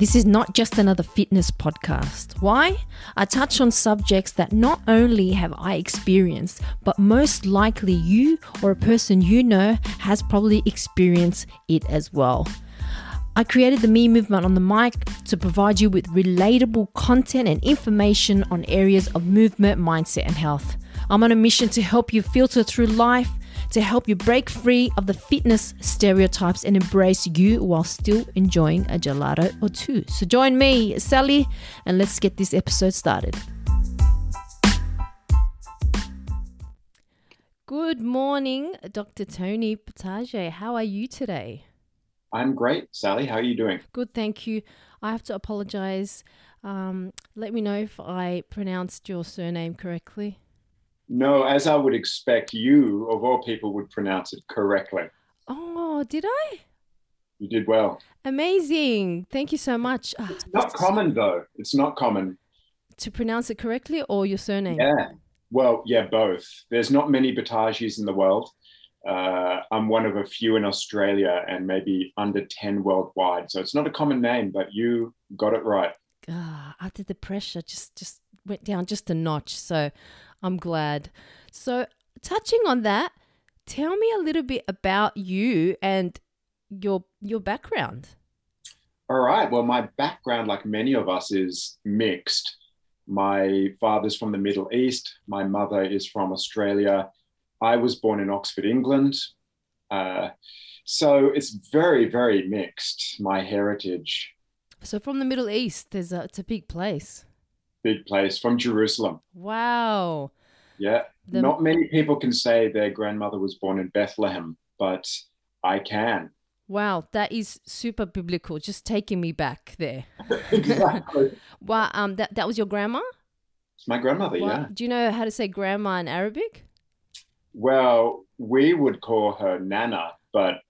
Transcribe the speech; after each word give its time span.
This 0.00 0.16
is 0.16 0.24
not 0.24 0.54
just 0.54 0.78
another 0.78 1.02
fitness 1.02 1.50
podcast. 1.50 2.40
Why? 2.40 2.78
I 3.18 3.26
touch 3.26 3.60
on 3.60 3.70
subjects 3.70 4.32
that 4.32 4.50
not 4.50 4.80
only 4.88 5.32
have 5.32 5.52
I 5.58 5.74
experienced, 5.74 6.62
but 6.82 6.98
most 6.98 7.44
likely 7.44 7.92
you 7.92 8.38
or 8.62 8.70
a 8.70 8.76
person 8.76 9.20
you 9.20 9.42
know 9.42 9.76
has 9.98 10.22
probably 10.22 10.62
experienced 10.64 11.48
it 11.68 11.84
as 11.90 12.14
well. 12.14 12.48
I 13.36 13.44
created 13.44 13.80
the 13.80 13.88
Me 13.88 14.08
Movement 14.08 14.46
on 14.46 14.54
the 14.54 14.60
mic 14.62 14.94
to 15.26 15.36
provide 15.36 15.80
you 15.80 15.90
with 15.90 16.06
relatable 16.06 16.94
content 16.94 17.46
and 17.46 17.62
information 17.62 18.42
on 18.50 18.64
areas 18.68 19.08
of 19.08 19.26
movement, 19.26 19.78
mindset, 19.78 20.24
and 20.24 20.34
health. 20.34 20.78
I'm 21.10 21.22
on 21.22 21.30
a 21.30 21.36
mission 21.36 21.68
to 21.68 21.82
help 21.82 22.14
you 22.14 22.22
filter 22.22 22.62
through 22.62 22.86
life 22.86 23.28
to 23.70 23.80
help 23.80 24.08
you 24.08 24.16
break 24.16 24.50
free 24.50 24.90
of 24.96 25.06
the 25.06 25.14
fitness 25.14 25.74
stereotypes 25.80 26.64
and 26.64 26.76
embrace 26.76 27.26
you 27.26 27.62
while 27.62 27.84
still 27.84 28.26
enjoying 28.34 28.82
a 28.90 28.98
gelato 28.98 29.56
or 29.62 29.68
two. 29.68 30.04
So 30.08 30.26
join 30.26 30.58
me, 30.58 30.98
Sally, 30.98 31.46
and 31.86 31.98
let's 31.98 32.18
get 32.18 32.36
this 32.36 32.52
episode 32.52 32.94
started. 32.94 33.36
Good 37.66 38.00
morning, 38.00 38.74
Dr. 38.90 39.24
Tony 39.24 39.76
Boutagy. 39.76 40.50
How 40.50 40.74
are 40.74 40.82
you 40.82 41.06
today? 41.06 41.64
I'm 42.32 42.54
great, 42.54 42.88
Sally. 42.90 43.26
How 43.26 43.36
are 43.36 43.42
you 43.42 43.56
doing? 43.56 43.80
Good, 43.92 44.12
thank 44.12 44.46
you. 44.46 44.62
I 45.02 45.12
have 45.12 45.22
to 45.24 45.34
apologize. 45.34 46.24
Um, 46.62 47.12
let 47.36 47.52
me 47.52 47.60
know 47.60 47.76
if 47.76 47.98
I 48.00 48.42
pronounced 48.50 49.08
your 49.08 49.24
surname 49.24 49.74
correctly. 49.74 50.38
No, 51.12 51.42
as 51.42 51.66
I 51.66 51.74
would 51.74 51.92
expect, 51.92 52.54
you, 52.54 53.10
of 53.10 53.24
all 53.24 53.42
people, 53.42 53.74
would 53.74 53.90
pronounce 53.90 54.32
it 54.32 54.42
correctly. 54.48 55.02
Oh, 55.48 56.04
did 56.08 56.24
I? 56.24 56.60
You 57.40 57.48
did 57.48 57.66
well. 57.66 58.00
Amazing. 58.24 59.26
Thank 59.32 59.50
you 59.50 59.58
so 59.58 59.76
much. 59.76 60.14
Ah, 60.20 60.28
it's 60.30 60.46
not 60.54 60.72
common, 60.72 61.12
though. 61.12 61.44
It's 61.56 61.74
not 61.74 61.96
common. 61.96 62.38
To 62.98 63.10
pronounce 63.10 63.50
it 63.50 63.58
correctly 63.58 64.02
or 64.08 64.24
your 64.24 64.38
surname? 64.38 64.78
Yeah. 64.78 65.08
Well, 65.50 65.82
yeah, 65.84 66.06
both. 66.06 66.46
There's 66.70 66.92
not 66.92 67.10
many 67.10 67.34
Boutagys 67.34 67.98
in 67.98 68.04
the 68.04 68.14
world. 68.14 68.48
Uh, 69.04 69.62
I'm 69.72 69.88
one 69.88 70.06
of 70.06 70.14
a 70.14 70.24
few 70.24 70.54
in 70.54 70.64
Australia 70.64 71.44
and 71.48 71.66
maybe 71.66 72.12
under 72.18 72.44
10 72.44 72.84
worldwide. 72.84 73.50
So 73.50 73.60
it's 73.60 73.74
not 73.74 73.86
a 73.86 73.90
common 73.90 74.20
name, 74.20 74.52
but 74.52 74.72
you 74.72 75.12
got 75.36 75.54
it 75.54 75.64
right. 75.64 75.92
Ah, 76.28 76.76
after 76.80 77.02
the 77.02 77.16
pressure 77.16 77.62
just 77.62 77.96
just 77.96 78.20
went 78.46 78.62
down 78.62 78.86
just 78.86 79.10
a 79.10 79.14
notch. 79.14 79.56
So 79.58 79.90
I'm 80.42 80.56
glad. 80.56 81.10
So, 81.52 81.86
touching 82.22 82.60
on 82.66 82.82
that, 82.82 83.12
tell 83.66 83.96
me 83.96 84.12
a 84.16 84.22
little 84.22 84.42
bit 84.42 84.64
about 84.68 85.16
you 85.16 85.76
and 85.82 86.18
your 86.70 87.04
your 87.20 87.40
background. 87.40 88.08
All 89.08 89.20
right. 89.20 89.50
Well, 89.50 89.64
my 89.64 89.88
background, 89.98 90.46
like 90.48 90.64
many 90.64 90.94
of 90.94 91.08
us, 91.08 91.32
is 91.32 91.78
mixed. 91.84 92.56
My 93.08 93.68
father's 93.80 94.16
from 94.16 94.30
the 94.30 94.38
Middle 94.38 94.68
East. 94.72 95.16
My 95.26 95.42
mother 95.42 95.82
is 95.82 96.06
from 96.06 96.32
Australia. 96.32 97.10
I 97.60 97.76
was 97.76 97.96
born 97.96 98.20
in 98.20 98.30
Oxford, 98.30 98.64
England. 98.64 99.16
Uh, 99.90 100.28
so 100.84 101.26
it's 101.26 101.50
very, 101.50 102.08
very 102.08 102.48
mixed, 102.48 103.20
my 103.20 103.42
heritage. 103.42 104.32
So 104.82 105.00
from 105.00 105.18
the 105.18 105.24
Middle 105.24 105.50
East, 105.50 105.90
there's 105.90 106.12
a, 106.12 106.22
it's 106.22 106.38
a 106.38 106.44
big 106.44 106.68
place 106.68 107.24
big 107.82 108.06
place 108.06 108.38
from 108.38 108.58
Jerusalem. 108.58 109.20
Wow. 109.34 110.30
Yeah. 110.78 111.02
The... 111.28 111.42
Not 111.42 111.62
many 111.62 111.86
people 111.88 112.16
can 112.16 112.32
say 112.32 112.68
their 112.68 112.90
grandmother 112.90 113.38
was 113.38 113.54
born 113.54 113.78
in 113.78 113.88
Bethlehem, 113.88 114.56
but 114.78 115.06
I 115.62 115.78
can. 115.78 116.30
Wow, 116.68 117.08
that 117.12 117.32
is 117.32 117.60
super 117.66 118.06
biblical. 118.06 118.58
Just 118.58 118.86
taking 118.86 119.20
me 119.20 119.32
back 119.32 119.74
there. 119.78 120.04
exactly. 120.52 121.36
wow, 121.60 121.90
um, 121.94 122.16
that 122.16 122.34
that 122.34 122.46
was 122.46 122.56
your 122.56 122.66
grandma. 122.66 123.00
It's 123.76 123.88
my 123.88 123.98
grandmother. 123.98 124.36
Yeah. 124.36 124.66
Do 124.72 124.84
you 124.84 124.88
know 124.88 125.10
how 125.10 125.24
to 125.24 125.30
say 125.30 125.48
grandma 125.48 125.98
in 125.98 126.06
Arabic? 126.06 126.64
Well, 127.54 128.24
we 128.38 128.74
would 128.74 129.00
call 129.00 129.32
her 129.32 129.58
Nana, 129.58 130.12
but 130.32 130.60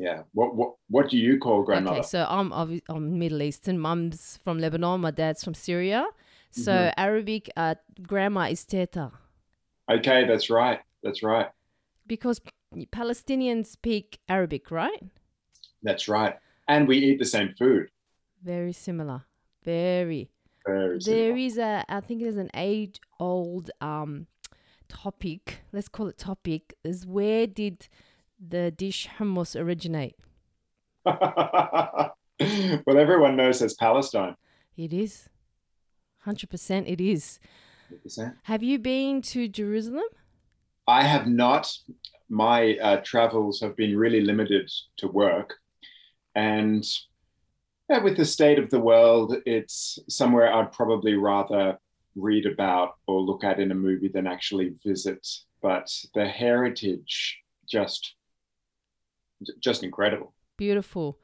yeah. 0.00 0.22
What 0.32 0.56
what 0.56 0.74
what 0.88 1.10
do 1.10 1.18
you 1.18 1.38
call 1.38 1.62
grandmother? 1.62 1.98
Okay, 1.98 2.06
so 2.06 2.26
I'm 2.28 2.52
I'm 2.88 3.18
Middle 3.18 3.42
Eastern. 3.42 3.78
Mum's 3.78 4.38
from 4.42 4.58
Lebanon. 4.58 5.00
My 5.00 5.10
dad's 5.10 5.44
from 5.44 5.54
Syria. 5.54 6.06
So 6.50 6.72
mm-hmm. 6.72 7.00
Arabic, 7.06 7.50
uh, 7.56 7.74
grandma 8.02 8.48
is 8.48 8.64
teta. 8.64 9.12
Okay, 9.88 10.26
that's 10.26 10.50
right. 10.50 10.80
That's 11.02 11.22
right. 11.22 11.48
Because 12.06 12.40
Palestinians 12.92 13.66
speak 13.66 14.18
Arabic, 14.28 14.70
right? 14.70 15.02
That's 15.82 16.08
right. 16.08 16.36
And 16.66 16.88
we 16.88 16.96
eat 16.98 17.18
the 17.18 17.24
same 17.24 17.54
food. 17.58 17.90
Very 18.42 18.72
similar. 18.72 19.22
Very. 19.64 20.30
Very 20.66 21.00
similar. 21.00 21.22
There 21.22 21.36
is 21.36 21.58
a, 21.58 21.84
I 21.88 22.00
think 22.00 22.22
there's 22.22 22.36
an 22.36 22.50
age 22.54 23.00
old 23.18 23.70
um, 23.80 24.26
topic, 24.88 25.60
let's 25.72 25.88
call 25.88 26.08
it 26.08 26.18
topic, 26.18 26.74
is 26.84 27.06
where 27.06 27.46
did 27.46 27.88
the 28.40 28.70
dish 28.70 29.08
hummus 29.18 29.60
originate? 29.60 30.16
well, 31.04 32.14
everyone 32.88 33.36
knows 33.36 33.62
it's 33.62 33.74
Palestine. 33.74 34.36
It 34.76 34.92
is. 34.92 35.28
100% 36.26 36.84
it 36.86 37.00
is. 37.00 37.38
100%. 38.06 38.34
Have 38.44 38.62
you 38.62 38.78
been 38.78 39.22
to 39.22 39.48
Jerusalem? 39.48 40.04
I 40.86 41.02
have 41.02 41.26
not. 41.26 41.72
My 42.28 42.76
uh, 42.76 43.00
travels 43.04 43.60
have 43.60 43.76
been 43.76 43.96
really 43.96 44.20
limited 44.20 44.70
to 44.98 45.08
work. 45.08 45.54
And 46.34 46.84
yeah, 47.88 48.02
with 48.02 48.16
the 48.16 48.24
state 48.24 48.58
of 48.58 48.70
the 48.70 48.80
world, 48.80 49.36
it's 49.46 49.98
somewhere 50.08 50.52
I'd 50.52 50.72
probably 50.72 51.14
rather 51.14 51.78
read 52.16 52.46
about 52.46 52.94
or 53.06 53.20
look 53.20 53.44
at 53.44 53.60
in 53.60 53.72
a 53.72 53.74
movie 53.74 54.08
than 54.08 54.26
actually 54.26 54.74
visit. 54.84 55.26
But 55.62 55.92
the 56.14 56.26
heritage 56.26 57.38
just 57.68 58.14
just 59.60 59.82
incredible. 59.82 60.32
Beautiful. 60.56 61.18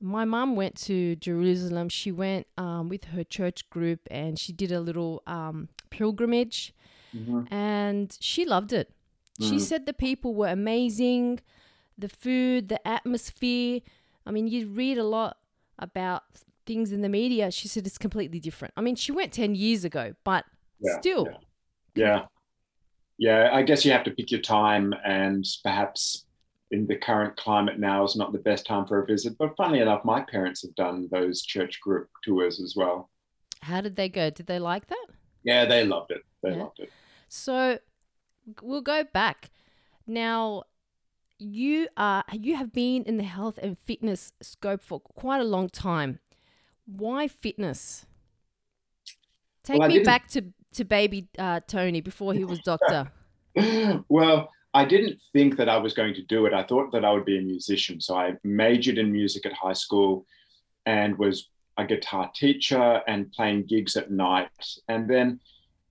My 0.00 0.24
mom 0.24 0.56
went 0.56 0.74
to 0.82 1.16
Jerusalem. 1.16 1.88
She 1.88 2.12
went 2.12 2.46
um, 2.58 2.88
with 2.88 3.04
her 3.04 3.24
church 3.24 3.68
group 3.70 4.00
and 4.10 4.38
she 4.38 4.52
did 4.52 4.72
a 4.72 4.80
little 4.80 5.22
um, 5.26 5.68
pilgrimage 5.90 6.74
mm-hmm. 7.16 7.52
and 7.52 8.16
she 8.20 8.44
loved 8.44 8.72
it. 8.72 8.92
Mm. 9.40 9.48
She 9.48 9.58
said 9.58 9.86
the 9.86 9.92
people 9.92 10.34
were 10.34 10.48
amazing, 10.48 11.40
the 11.96 12.08
food, 12.08 12.68
the 12.68 12.86
atmosphere. 12.86 13.80
I 14.26 14.30
mean, 14.30 14.46
you 14.46 14.68
read 14.68 14.98
a 14.98 15.04
lot 15.04 15.38
about 15.78 16.22
things 16.66 16.92
in 16.92 17.00
the 17.00 17.08
media. 17.08 17.50
She 17.50 17.68
said 17.68 17.86
it's 17.86 17.98
completely 17.98 18.40
different. 18.40 18.74
I 18.76 18.80
mean, 18.80 18.96
she 18.96 19.12
went 19.12 19.32
10 19.32 19.54
years 19.54 19.84
ago, 19.84 20.14
but 20.24 20.44
yeah, 20.80 20.98
still. 21.00 21.28
Yeah. 21.94 22.04
yeah. 22.04 22.24
Yeah, 23.16 23.50
I 23.52 23.62
guess 23.62 23.84
you 23.84 23.92
have 23.92 24.02
to 24.04 24.10
pick 24.10 24.32
your 24.32 24.40
time 24.40 24.92
and 25.04 25.46
perhaps 25.62 26.24
in 26.70 26.86
the 26.86 26.96
current 26.96 27.36
climate 27.36 27.78
now 27.78 28.04
is 28.04 28.16
not 28.16 28.32
the 28.32 28.38
best 28.38 28.66
time 28.66 28.86
for 28.86 29.02
a 29.02 29.06
visit. 29.06 29.36
But 29.38 29.56
funnily 29.56 29.80
enough, 29.80 30.04
my 30.04 30.20
parents 30.22 30.62
have 30.62 30.74
done 30.74 31.08
those 31.10 31.42
church 31.42 31.80
group 31.80 32.08
tours 32.24 32.60
as 32.60 32.74
well. 32.76 33.10
How 33.60 33.80
did 33.80 33.96
they 33.96 34.08
go? 34.08 34.30
Did 34.30 34.46
they 34.46 34.58
like 34.58 34.86
that? 34.88 35.06
Yeah, 35.42 35.64
they 35.64 35.84
loved 35.84 36.10
it. 36.10 36.22
They 36.42 36.50
yeah. 36.50 36.62
loved 36.62 36.80
it. 36.80 36.90
So 37.28 37.78
we'll 38.62 38.82
go 38.82 39.04
back. 39.04 39.50
Now, 40.06 40.64
you 41.38 41.88
are 41.96 42.24
you 42.32 42.56
have 42.56 42.72
been 42.72 43.02
in 43.04 43.16
the 43.16 43.24
health 43.24 43.58
and 43.62 43.78
fitness 43.78 44.32
scope 44.40 44.82
for 44.82 45.00
quite 45.00 45.40
a 45.40 45.44
long 45.44 45.68
time. 45.68 46.20
Why 46.86 47.28
fitness? 47.28 48.06
Take 49.62 49.80
well, 49.80 49.88
me 49.88 50.00
back 50.00 50.28
to 50.28 50.44
to 50.74 50.84
baby 50.84 51.28
uh, 51.38 51.60
Tony 51.66 52.00
before 52.00 52.34
he 52.34 52.44
was 52.44 52.58
doctor. 52.60 53.10
well, 54.08 54.50
I 54.74 54.84
didn't 54.84 55.20
think 55.32 55.56
that 55.56 55.68
I 55.68 55.76
was 55.76 55.94
going 55.94 56.14
to 56.14 56.22
do 56.22 56.46
it. 56.46 56.52
I 56.52 56.64
thought 56.64 56.90
that 56.92 57.04
I 57.04 57.12
would 57.12 57.24
be 57.24 57.38
a 57.38 57.42
musician. 57.42 58.00
So 58.00 58.16
I 58.16 58.34
majored 58.42 58.98
in 58.98 59.12
music 59.12 59.46
at 59.46 59.52
high 59.52 59.72
school 59.72 60.26
and 60.84 61.16
was 61.16 61.48
a 61.78 61.86
guitar 61.86 62.30
teacher 62.34 63.00
and 63.06 63.30
playing 63.32 63.66
gigs 63.66 63.96
at 63.96 64.10
night. 64.10 64.48
And 64.88 65.08
then 65.08 65.38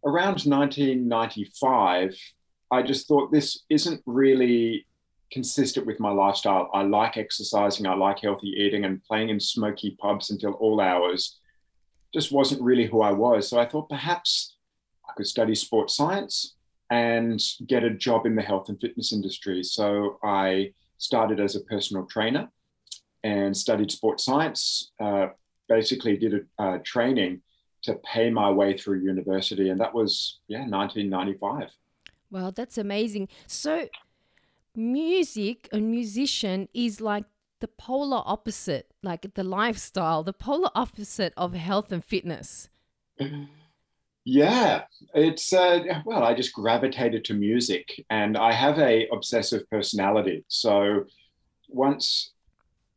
around 0.06 0.44
1995, 0.44 2.16
I 2.72 2.82
just 2.82 3.08
thought 3.08 3.32
this 3.32 3.64
isn't 3.70 4.02
really 4.06 4.86
consistent 5.32 5.86
with 5.86 6.02
my 6.02 6.12
lifestyle. 6.12 6.70
I 6.74 6.84
like 6.84 7.16
exercising, 7.16 7.88
I 7.88 7.96
like 7.96 8.20
healthy 8.20 8.50
eating, 8.50 8.84
and 8.84 9.04
playing 9.06 9.30
in 9.30 9.40
smoky 9.40 9.98
pubs 10.00 10.30
until 10.30 10.54
all 10.54 10.82
hours 10.82 11.40
just 12.14 12.32
wasn't 12.32 12.62
really 12.62 12.86
who 12.86 13.02
I 13.02 13.12
was. 13.12 13.48
So 13.48 13.60
I 13.60 13.66
thought 13.66 13.90
perhaps 13.90 14.56
I 15.10 15.14
could 15.16 15.28
study 15.28 15.56
sports 15.56 15.96
science 15.96 16.56
and 16.90 17.42
get 17.68 17.84
a 17.84 17.90
job 17.90 18.26
in 18.26 18.36
the 18.36 18.42
health 18.42 18.70
and 18.70 18.80
fitness 18.80 19.14
industry. 19.14 19.64
So 19.64 20.20
I 20.24 20.74
started 20.98 21.40
as 21.40 21.56
a 21.56 21.62
personal 21.62 22.06
trainer 22.06 22.50
and 23.24 23.56
studied 23.56 23.92
sports 23.92 24.26
science. 24.26 24.92
Uh, 25.00 25.28
basically, 25.68 26.18
did 26.18 26.34
a, 26.60 26.76
a 26.76 26.80
training 26.80 27.42
to 27.84 27.96
pay 27.96 28.30
my 28.30 28.50
way 28.50 28.78
through 28.78 29.00
university, 29.00 29.70
and 29.70 29.80
that 29.80 29.94
was 29.94 30.40
yeah, 30.48 30.66
1995. 30.68 31.70
Well, 32.32 32.52
that's 32.52 32.78
amazing. 32.78 33.28
So, 33.48 33.88
music, 34.76 35.70
a 35.72 35.80
musician 35.80 36.68
is 36.74 37.00
like 37.00 37.26
the 37.60 37.68
polar 37.68 38.24
opposite, 38.26 38.94
like 39.04 39.34
the 39.36 39.44
lifestyle, 39.44 40.24
the 40.24 40.34
polar 40.34 40.70
opposite 40.76 41.34
of 41.38 41.54
health 41.54 41.92
and 41.92 42.04
fitness. 42.04 42.70
Yeah, 44.26 44.84
it's 45.14 45.52
uh, 45.52 45.84
well, 46.06 46.24
I 46.24 46.34
just 46.34 46.54
gravitated 46.54 47.26
to 47.26 47.34
music, 47.34 48.06
and 48.10 48.38
I 48.38 48.54
have 48.54 48.80
a 48.80 49.08
obsessive 49.10 49.70
personality. 49.70 50.46
So 50.48 51.06
once 51.68 52.32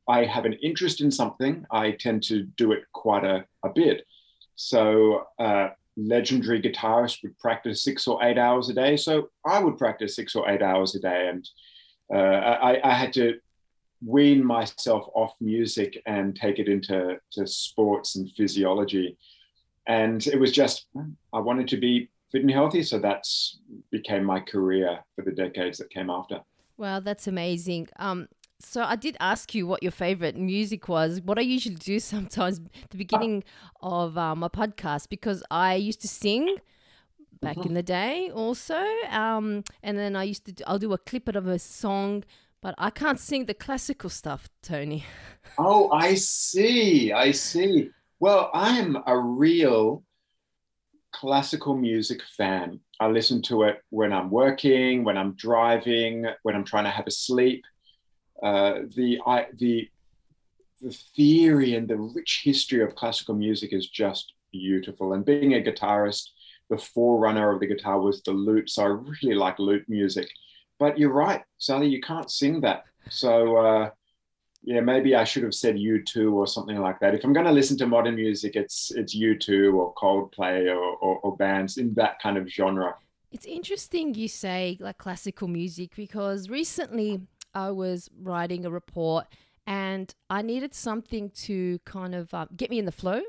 I 0.09 0.25
have 0.25 0.45
an 0.45 0.53
interest 0.63 1.01
in 1.01 1.11
something, 1.11 1.67
I 1.71 1.93
tend 1.93 2.23
to 2.25 2.45
do 2.45 2.71
it 2.71 2.85
quite 2.93 3.25
a, 3.25 3.45
a 3.65 3.71
bit. 3.71 4.07
So 4.55 5.25
uh, 5.41 5.71
legendary 5.97 6.63
guitarists 6.63 7.23
would 7.25 7.37
practice 7.39 7.83
six 7.83 8.07
or 8.07 8.23
eight 8.25 8.39
hours 8.39 8.69
a 8.69 8.75
day. 8.75 8.97
So 8.97 9.31
I 9.45 9.59
would 9.59 9.79
practice 9.79 10.15
six 10.15 10.37
or 10.37 10.49
eight 10.49 10.63
hours 10.63 10.95
a 10.95 11.01
day, 11.01 11.29
and 11.29 11.49
uh, 12.15 12.19
I, 12.19 12.89
I, 12.89 12.95
had 12.95 13.13
to 13.15 13.41
wean 14.01 14.45
myself 14.45 15.09
off 15.13 15.33
music 15.41 16.01
and 16.07 16.37
take 16.37 16.61
it 16.61 16.69
into 16.69 17.19
to 17.33 17.47
sports 17.49 18.15
and 18.15 18.31
physiology 18.31 19.17
and 19.87 20.27
it 20.27 20.39
was 20.39 20.53
just 20.53 20.87
I 21.33 21.39
wanted 21.39 21.69
to 21.69 21.77
be 21.77 22.11
fit 22.31 22.43
and 22.43 22.51
healthy, 22.51 22.83
so 22.83 22.99
that's 22.99 23.59
became 23.91 24.25
my 24.25 24.41
career 24.41 24.99
for 25.15 25.23
the 25.23 25.33
decades 25.33 25.79
that 25.79 25.91
came 25.91 26.11
after. 26.11 26.41
Wow, 26.77 27.01
that's 27.01 27.27
amazing. 27.27 27.89
Um, 27.99 28.29
so 28.61 28.83
I 28.83 28.97
did 28.97 29.17
ask 29.21 29.55
you 29.55 29.67
what 29.67 29.83
your 29.83 29.93
favorite 29.93 30.37
music 30.37 30.89
was. 30.89 31.21
What 31.21 31.39
I 31.39 31.43
usually 31.43 31.77
do 31.77 32.01
sometimes 32.15 32.61
at 32.83 32.91
the 32.91 32.99
beginning 32.99 33.45
of 33.83 34.19
uh, 34.19 34.35
my 34.35 34.49
podcast 34.49 35.09
because 35.09 35.43
I 35.51 35.75
used 35.75 36.01
to 36.03 36.09
sing 36.09 36.57
back 37.41 37.57
mm-hmm. 37.57 37.69
in 37.69 37.75
the 37.75 37.83
day 37.83 38.31
also, 38.35 38.83
um, 39.11 39.63
and 39.83 39.99
then 39.99 40.17
I 40.17 40.25
used 40.25 40.47
to 40.47 40.53
do, 40.53 40.65
I'll 40.67 40.79
do 40.79 40.93
a 40.93 40.99
clip 40.99 41.29
of 41.29 41.47
a 41.47 41.59
song. 41.59 42.25
But 42.63 42.75
I 42.79 42.91
can't 42.91 43.21
sing 43.21 43.45
the 43.45 43.55
classical 43.55 44.11
stuff, 44.11 44.49
Tony. 44.63 45.05
Oh, 45.59 45.91
I 45.93 46.15
see. 46.15 47.13
I 47.13 47.31
see. 47.31 47.91
Well, 48.19 48.51
I'm 48.55 48.97
a 49.07 49.19
real 49.19 50.03
classical 51.13 51.77
music 51.77 52.23
fan. 52.37 52.81
I 52.99 53.09
listen 53.09 53.43
to 53.43 53.65
it 53.65 53.83
when 53.91 54.13
I'm 54.13 54.31
working, 54.31 55.05
when 55.05 55.19
I'm 55.19 55.35
driving, 55.35 56.27
when 56.43 56.55
I'm 56.55 56.65
trying 56.65 56.85
to 56.85 56.91
have 56.91 57.07
a 57.07 57.11
sleep. 57.11 57.63
Uh, 58.43 58.81
the 58.95 59.21
I, 59.27 59.47
the 59.55 59.89
the 60.81 60.97
theory 61.15 61.75
and 61.75 61.89
the 61.89 61.97
rich 61.97 62.43
history 62.45 62.83
of 62.83 62.95
classical 62.95 63.35
music 63.35 63.73
is 63.73 63.89
just 63.89 64.33
beautiful. 64.53 65.13
And 65.13 65.25
being 65.25 65.55
a 65.55 65.63
guitarist, 65.63 66.29
the 66.71 66.79
forerunner 66.79 67.53
of 67.53 67.61
the 67.61 67.67
guitar 67.67 68.01
was 68.01 68.23
the 68.23 68.33
lute. 68.33 68.71
So 68.71 68.83
I 68.83 68.87
really 68.87 69.35
like 69.35 69.59
lute 69.59 69.85
music. 69.89 70.29
But 70.79 70.99
you're 70.99 71.13
right, 71.13 71.43
Sally, 71.59 71.89
you 71.89 72.01
can't 72.01 72.31
sing 72.31 72.61
that. 72.63 72.85
So 73.09 73.57
uh, 73.57 73.91
yeah, 74.67 74.81
maybe 74.81 75.15
I 75.15 75.23
should 75.23 75.45
have 75.45 75.55
said 75.55 75.77
U2 75.77 76.33
or 76.33 76.45
something 76.45 76.79
like 76.79 76.99
that. 76.99 77.15
If 77.15 77.23
I'm 77.25 77.33
going 77.33 77.47
to 77.47 77.53
listen 77.53 77.79
to 77.79 77.87
modern 77.87 78.17
music, 78.17 78.57
it's 78.57 78.91
it's 78.91 79.17
U2 79.17 79.73
or 79.73 79.95
Coldplay 79.95 80.69
or, 80.69 80.97
or, 80.97 81.19
or 81.21 81.37
bands 81.37 81.77
in 81.77 81.95
that 81.95 82.21
kind 82.21 82.37
of 82.37 82.49
genre. 82.49 82.97
It's 83.31 83.47
interesting 83.47 84.15
you 84.15 84.27
say 84.27 84.77
like 84.81 84.99
classical 84.99 85.47
music 85.47 85.95
because 85.95 86.51
recently 86.51 87.21
I 87.55 87.71
was 87.71 88.11
writing 88.21 88.67
a 88.67 88.71
report 88.71 89.27
and 89.69 90.13
I 90.29 90.43
needed 90.43 90.75
something 90.75 91.31
to 91.47 91.79
kind 91.85 92.17
of 92.17 92.35
um, 92.35 92.49
get 92.57 92.69
me 92.69 92.81
in 92.81 92.87
the 92.87 92.93
flow. 92.93 93.21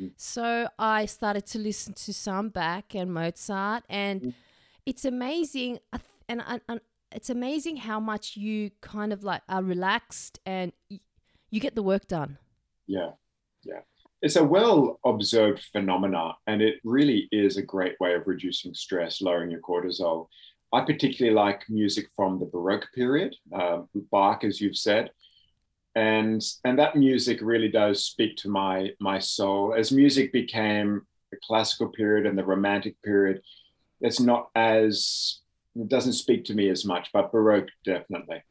Mm. 0.00 0.12
So 0.16 0.68
I 0.78 1.06
started 1.06 1.46
to 1.46 1.58
listen 1.58 1.94
to 1.94 2.14
some 2.14 2.48
Bach 2.50 2.94
and 2.94 3.12
Mozart, 3.12 3.82
and 3.88 4.20
mm. 4.22 4.34
it's 4.86 5.04
amazing. 5.04 5.80
And, 6.28 6.42
and, 6.68 6.80
it's 7.12 7.30
amazing 7.30 7.76
how 7.76 8.00
much 8.00 8.36
you 8.36 8.70
kind 8.80 9.12
of 9.12 9.24
like 9.24 9.42
are 9.48 9.62
relaxed 9.62 10.38
and 10.46 10.72
you 11.50 11.60
get 11.60 11.74
the 11.74 11.82
work 11.82 12.06
done. 12.08 12.38
Yeah, 12.86 13.10
yeah. 13.64 13.80
It's 14.22 14.36
a 14.36 14.44
well 14.44 15.00
observed 15.04 15.64
phenomena, 15.72 16.34
and 16.46 16.60
it 16.60 16.76
really 16.84 17.28
is 17.32 17.56
a 17.56 17.62
great 17.62 17.94
way 18.00 18.14
of 18.14 18.26
reducing 18.26 18.74
stress, 18.74 19.20
lowering 19.20 19.50
your 19.50 19.60
cortisol. 19.60 20.26
I 20.72 20.82
particularly 20.82 21.34
like 21.34 21.64
music 21.68 22.06
from 22.14 22.38
the 22.38 22.46
Baroque 22.46 22.88
period, 22.94 23.34
uh, 23.52 23.82
Bach, 24.12 24.44
as 24.44 24.60
you've 24.60 24.76
said, 24.76 25.10
and 25.94 26.42
and 26.64 26.78
that 26.78 26.96
music 26.96 27.40
really 27.40 27.68
does 27.68 28.04
speak 28.04 28.36
to 28.38 28.48
my 28.48 28.90
my 29.00 29.18
soul. 29.18 29.74
As 29.74 29.90
music 29.90 30.32
became 30.32 31.02
the 31.32 31.38
classical 31.42 31.88
period 31.88 32.26
and 32.26 32.38
the 32.38 32.44
Romantic 32.44 33.00
period, 33.02 33.40
it's 34.00 34.20
not 34.20 34.50
as 34.54 35.39
it 35.76 35.88
doesn't 35.88 36.14
speak 36.14 36.44
to 36.46 36.54
me 36.54 36.68
as 36.68 36.84
much, 36.84 37.10
but 37.12 37.32
Baroque 37.32 37.68
definitely. 37.84 38.42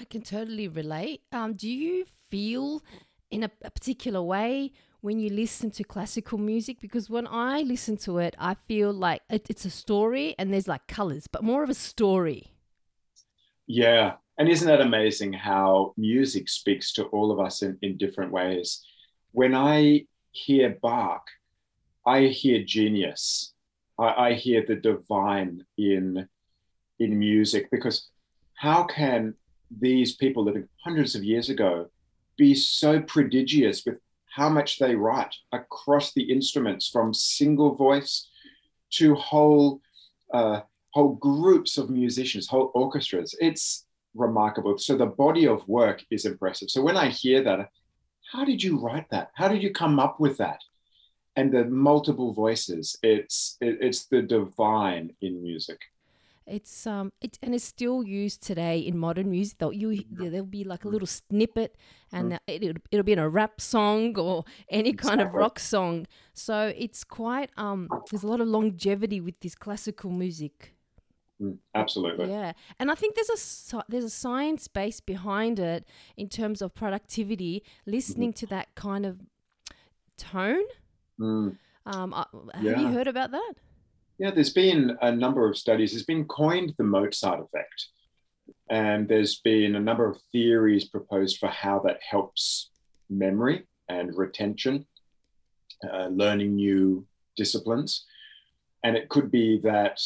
I 0.00 0.04
can 0.04 0.22
totally 0.22 0.68
relate. 0.68 1.22
Um, 1.32 1.54
do 1.54 1.68
you 1.68 2.06
feel 2.30 2.82
in 3.30 3.42
a, 3.42 3.50
a 3.62 3.70
particular 3.70 4.22
way 4.22 4.72
when 5.02 5.18
you 5.18 5.28
listen 5.28 5.70
to 5.72 5.84
classical 5.84 6.38
music? 6.38 6.80
Because 6.80 7.10
when 7.10 7.26
I 7.26 7.60
listen 7.60 7.96
to 7.98 8.18
it, 8.18 8.34
I 8.38 8.56
feel 8.66 8.92
like 8.92 9.22
it, 9.28 9.46
it's 9.50 9.64
a 9.64 9.70
story 9.70 10.34
and 10.38 10.52
there's 10.52 10.68
like 10.68 10.86
colors, 10.86 11.26
but 11.26 11.44
more 11.44 11.62
of 11.62 11.70
a 11.70 11.74
story. 11.74 12.52
Yeah. 13.66 14.14
And 14.38 14.48
isn't 14.48 14.66
that 14.66 14.80
amazing 14.80 15.34
how 15.34 15.92
music 15.98 16.48
speaks 16.48 16.92
to 16.94 17.04
all 17.04 17.30
of 17.30 17.38
us 17.38 17.62
in, 17.62 17.76
in 17.82 17.98
different 17.98 18.32
ways? 18.32 18.82
When 19.32 19.54
I 19.54 20.06
hear 20.30 20.78
Bach, 20.82 21.22
I 22.06 22.22
hear 22.22 22.64
genius. 22.64 23.52
I, 23.98 24.28
I 24.30 24.32
hear 24.34 24.64
the 24.66 24.76
divine 24.76 25.64
in 25.76 26.28
in 26.98 27.18
music 27.18 27.70
because 27.70 28.08
how 28.54 28.84
can 28.84 29.34
these 29.80 30.14
people 30.14 30.44
living 30.44 30.68
hundreds 30.84 31.14
of 31.14 31.24
years 31.24 31.48
ago 31.48 31.86
be 32.36 32.54
so 32.54 33.00
prodigious 33.00 33.84
with 33.84 33.98
how 34.34 34.48
much 34.48 34.78
they 34.78 34.94
write 34.94 35.34
across 35.52 36.12
the 36.12 36.22
instruments 36.22 36.88
from 36.88 37.12
single 37.12 37.74
voice 37.74 38.28
to 38.90 39.14
whole 39.14 39.80
uh, 40.32 40.60
whole 40.90 41.14
groups 41.16 41.78
of 41.78 41.90
musicians 41.90 42.46
whole 42.46 42.70
orchestras? 42.74 43.34
It's 43.40 43.86
remarkable. 44.14 44.78
So 44.78 44.96
the 44.96 45.06
body 45.06 45.46
of 45.46 45.66
work 45.68 46.04
is 46.10 46.24
impressive. 46.24 46.70
So 46.70 46.82
when 46.82 46.96
i 46.96 47.08
hear 47.08 47.42
that 47.42 47.70
how 48.32 48.46
did 48.46 48.62
you 48.62 48.78
write 48.78 49.10
that? 49.10 49.30
How 49.34 49.48
did 49.48 49.62
you 49.62 49.72
come 49.72 49.98
up 49.98 50.18
with 50.18 50.38
that? 50.38 50.60
And 51.36 51.52
the 51.52 51.64
multiple 51.66 52.32
voices 52.32 52.96
it's 53.02 53.56
it, 53.60 53.78
it's 53.80 54.06
the 54.06 54.22
divine 54.22 55.14
in 55.20 55.42
music 55.42 55.78
it's 56.46 56.86
um 56.86 57.12
it 57.20 57.38
and 57.42 57.54
it's 57.54 57.64
still 57.64 58.02
used 58.02 58.42
today 58.42 58.78
in 58.78 58.98
modern 58.98 59.30
music. 59.30 59.58
Though 59.58 59.70
you 59.70 60.04
there'll 60.10 60.44
be 60.46 60.64
like 60.64 60.84
a 60.84 60.88
little 60.88 61.06
snippet, 61.06 61.76
and 62.12 62.32
mm. 62.32 62.38
it, 62.46 62.82
it'll 62.90 63.04
be 63.04 63.12
in 63.12 63.18
a 63.18 63.28
rap 63.28 63.60
song 63.60 64.18
or 64.18 64.44
any 64.68 64.92
kind 64.92 65.20
of 65.20 65.34
rock 65.34 65.58
song. 65.58 66.06
So 66.32 66.72
it's 66.76 67.04
quite 67.04 67.50
um 67.56 67.88
there's 68.10 68.22
a 68.22 68.26
lot 68.26 68.40
of 68.40 68.48
longevity 68.48 69.20
with 69.20 69.38
this 69.40 69.54
classical 69.54 70.10
music. 70.10 70.74
Mm, 71.40 71.58
absolutely. 71.74 72.28
Yeah, 72.28 72.52
and 72.78 72.90
I 72.90 72.94
think 72.94 73.14
there's 73.14 73.72
a 73.72 73.84
there's 73.88 74.04
a 74.04 74.10
science 74.10 74.68
base 74.68 75.00
behind 75.00 75.58
it 75.58 75.84
in 76.16 76.28
terms 76.28 76.62
of 76.62 76.74
productivity. 76.74 77.62
Listening 77.86 78.30
mm-hmm. 78.30 78.46
to 78.46 78.46
that 78.46 78.74
kind 78.74 79.06
of 79.06 79.20
tone. 80.16 80.64
Mm. 81.20 81.56
Um, 81.84 82.12
have 82.54 82.62
yeah. 82.62 82.80
you 82.80 82.88
heard 82.88 83.08
about 83.08 83.32
that? 83.32 83.54
Yeah, 84.22 84.30
there's 84.30 84.52
been 84.52 84.96
a 85.02 85.10
number 85.10 85.50
of 85.50 85.58
studies. 85.58 85.90
There's 85.90 86.04
been 86.04 86.26
coined 86.26 86.74
the 86.78 86.84
Mozart 86.84 87.40
effect. 87.40 87.88
And 88.70 89.08
there's 89.08 89.40
been 89.40 89.74
a 89.74 89.80
number 89.80 90.08
of 90.08 90.20
theories 90.30 90.84
proposed 90.84 91.38
for 91.38 91.48
how 91.48 91.80
that 91.80 91.98
helps 92.08 92.70
memory 93.10 93.66
and 93.88 94.16
retention, 94.16 94.86
uh, 95.92 96.06
learning 96.06 96.54
new 96.54 97.04
disciplines. 97.36 98.06
And 98.84 98.96
it 98.96 99.08
could 99.08 99.32
be 99.32 99.58
that 99.64 100.00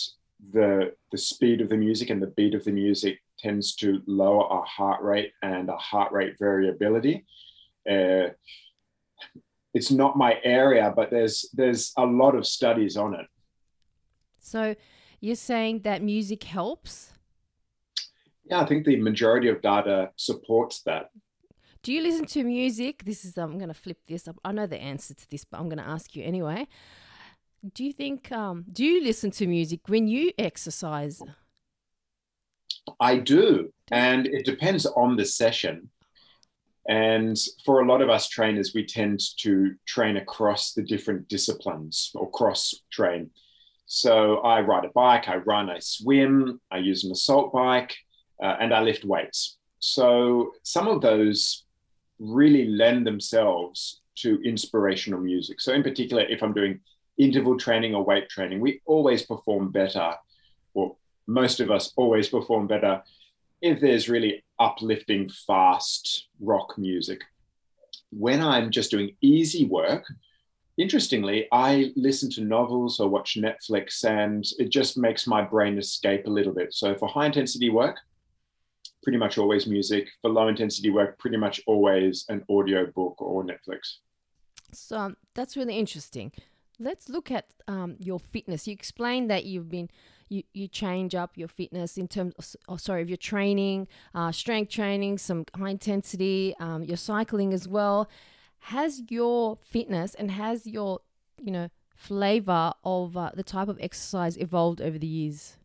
the, 0.51 0.95
the 1.13 1.19
speed 1.19 1.61
of 1.61 1.69
the 1.69 1.77
music 1.77 2.09
and 2.09 2.23
the 2.23 2.29
beat 2.39 2.55
of 2.55 2.65
the 2.65 2.73
music 2.73 3.19
tends 3.39 3.77
to 3.77 4.01
lower 4.07 4.45
our 4.45 4.65
heart 4.65 5.03
rate 5.03 5.33
and 5.43 5.69
our 5.69 5.79
heart 5.79 6.11
rate 6.13 6.37
variability. 6.39 7.27
Uh, 7.87 8.29
it's 9.75 9.91
not 9.91 10.17
my 10.17 10.41
area, 10.43 10.91
but 10.97 11.11
there's 11.11 11.51
there's 11.53 11.93
a 11.99 12.07
lot 12.07 12.35
of 12.35 12.47
studies 12.47 12.97
on 12.97 13.13
it. 13.13 13.27
So 14.47 14.77
you're 15.21 15.35
saying 15.35 15.81
that 15.81 16.03
music 16.03 16.45
helps? 16.45 17.13
Yeah, 18.45 18.61
I 18.61 18.67
think 18.67 18.87
the 18.87 18.97
majority 18.97 19.49
of 19.49 19.61
data 19.61 20.11
supports 20.15 20.83
that. 20.83 21.11
Do 21.83 21.93
you 21.93 22.01
listen 22.01 22.27
to 22.27 22.45
music? 22.45 23.05
This 23.05 23.25
is 23.25 23.37
I'm 23.37 23.59
going 23.59 23.69
to 23.69 23.75
flip 23.75 23.99
this 24.07 24.29
up. 24.29 24.37
I 24.45 24.53
know 24.53 24.67
the 24.67 24.81
answer 24.81 25.15
to 25.15 25.31
this, 25.31 25.45
but 25.45 25.59
I'm 25.59 25.69
going 25.69 25.79
to 25.79 25.89
ask 25.89 26.15
you 26.15 26.23
anyway. 26.25 26.69
Do 27.75 27.85
you 27.85 27.93
think 27.93 28.31
um, 28.31 28.65
do 28.71 28.85
you 28.85 29.03
listen 29.03 29.33
to 29.33 29.47
music 29.49 29.81
when 29.89 30.07
you 30.07 30.31
exercise? 30.39 31.21
I 33.01 33.17
do, 33.17 33.73
and 33.91 34.29
it 34.29 34.47
depends 34.47 34.87
on 34.87 35.17
the 35.17 35.25
session. 35.25 35.91
And 36.89 37.37
for 37.65 37.81
a 37.81 37.89
lot 37.89 38.01
of 38.01 38.11
us 38.11 38.29
trainers, 38.29 38.73
we 38.75 38.87
tend 38.87 39.21
to 39.39 39.75
train 39.87 40.17
across 40.19 40.73
the 40.73 40.83
different 40.83 41.29
disciplines 41.29 42.13
or 42.15 42.31
cross 42.31 42.75
train. 42.93 43.31
So 43.87 44.39
I 44.39 44.61
ride 44.61 44.85
a 44.85 44.89
bike, 44.89 45.29
I 45.29 45.37
run, 45.37 45.71
I 45.71 45.79
swim, 45.79 46.61
I 46.71 46.79
use 46.79 47.05
an 47.05 47.13
assault 47.13 47.53
bike, 47.53 47.97
uh, 48.43 48.57
and 48.61 48.75
I 48.75 48.83
lift 48.83 49.05
weights. 49.05 49.57
So 49.79 50.53
some 50.63 50.89
of 50.89 51.01
those 51.01 51.65
really 52.19 52.67
lend 52.67 53.07
themselves 53.07 54.01
to 54.17 54.41
inspirational 54.43 55.21
music. 55.21 55.61
So, 55.61 55.73
in 55.73 55.83
particular, 55.83 56.23
if 56.23 56.43
I'm 56.43 56.55
doing 56.55 56.81
interval 57.19 57.59
training 57.59 57.95
or 57.95 58.05
weight 58.05 58.29
training, 58.29 58.61
we 58.61 58.81
always 58.87 59.23
perform 59.23 59.71
better, 59.71 60.15
or 60.75 60.97
most 61.27 61.61
of 61.61 61.71
us 61.71 61.93
always 61.97 62.29
perform 62.29 62.67
better 62.67 63.03
if 63.63 63.81
there's 63.81 64.09
really 64.09 64.45
uplifting, 64.59 65.29
fast 65.29 66.29
rock 66.41 66.77
music. 66.79 67.23
When 68.11 68.43
I'm 68.43 68.71
just 68.71 68.91
doing 68.91 69.17
easy 69.21 69.67
work, 69.67 70.05
interestingly, 70.79 71.49
I 71.53 71.93
listen 71.97 72.31
to 72.33 72.43
novels 72.43 73.01
or 73.01 73.09
watch 73.09 73.37
Netflix, 73.37 74.05
and 74.05 74.45
it 74.59 74.71
just 74.71 74.97
makes 74.99 75.27
my 75.27 75.43
brain 75.43 75.79
escape 75.79 76.27
a 76.27 76.31
little 76.31 76.53
bit. 76.53 76.75
So, 76.75 76.95
for 76.95 77.09
high 77.09 77.27
intensity 77.27 77.71
work, 77.71 77.97
pretty 79.03 79.19
much 79.19 79.39
always 79.39 79.67
music. 79.67 80.09
For 80.21 80.31
low 80.31 80.49
intensity 80.49 80.91
work, 80.91 81.17
pretty 81.19 81.37
much 81.37 81.61
always 81.67 82.25
an 82.29 82.45
audio 82.51 82.87
book 82.87 83.15
or 83.23 83.45
Netflix. 83.45 83.99
So 84.73 84.99
um, 84.99 85.17
that's 85.35 85.57
really 85.57 85.79
interesting. 85.79 86.33
Let's 86.79 87.09
look 87.09 87.31
at 87.31 87.47
um, 87.69 87.95
your 88.01 88.19
fitness. 88.19 88.67
You 88.67 88.73
explained 88.73 89.31
that 89.31 89.45
you've 89.45 89.69
been 89.69 89.89
you, 90.29 90.43
you 90.53 90.67
change 90.67 91.15
up 91.15 91.37
your 91.37 91.47
fitness 91.47 91.97
in 91.97 92.09
terms 92.09 92.35
of, 92.37 92.57
oh, 92.69 92.77
sorry 92.77 93.01
of 93.01 93.09
your 93.09 93.17
training, 93.17 93.87
uh, 94.13 94.33
strength 94.33 94.73
training, 94.73 95.19
some 95.19 95.45
high 95.55 95.71
intensity, 95.71 96.53
um, 96.59 96.83
your 96.83 96.97
cycling 96.97 97.53
as 97.53 97.69
well. 97.69 98.09
Has 98.71 99.01
your 99.11 99.59
fitness 99.63 100.17
and 100.17 100.29
has 100.29 100.67
your 100.67 100.99
you 101.41 101.53
know 101.53 101.69
flavor 101.95 102.73
of 102.83 103.17
uh, 103.17 103.31
the 103.33 103.45
type 103.45 103.69
of 103.69 103.79
exercise 103.81 104.37
evolved 104.37 104.81
over 104.81 104.99
the 104.99 105.07
years? 105.07 105.57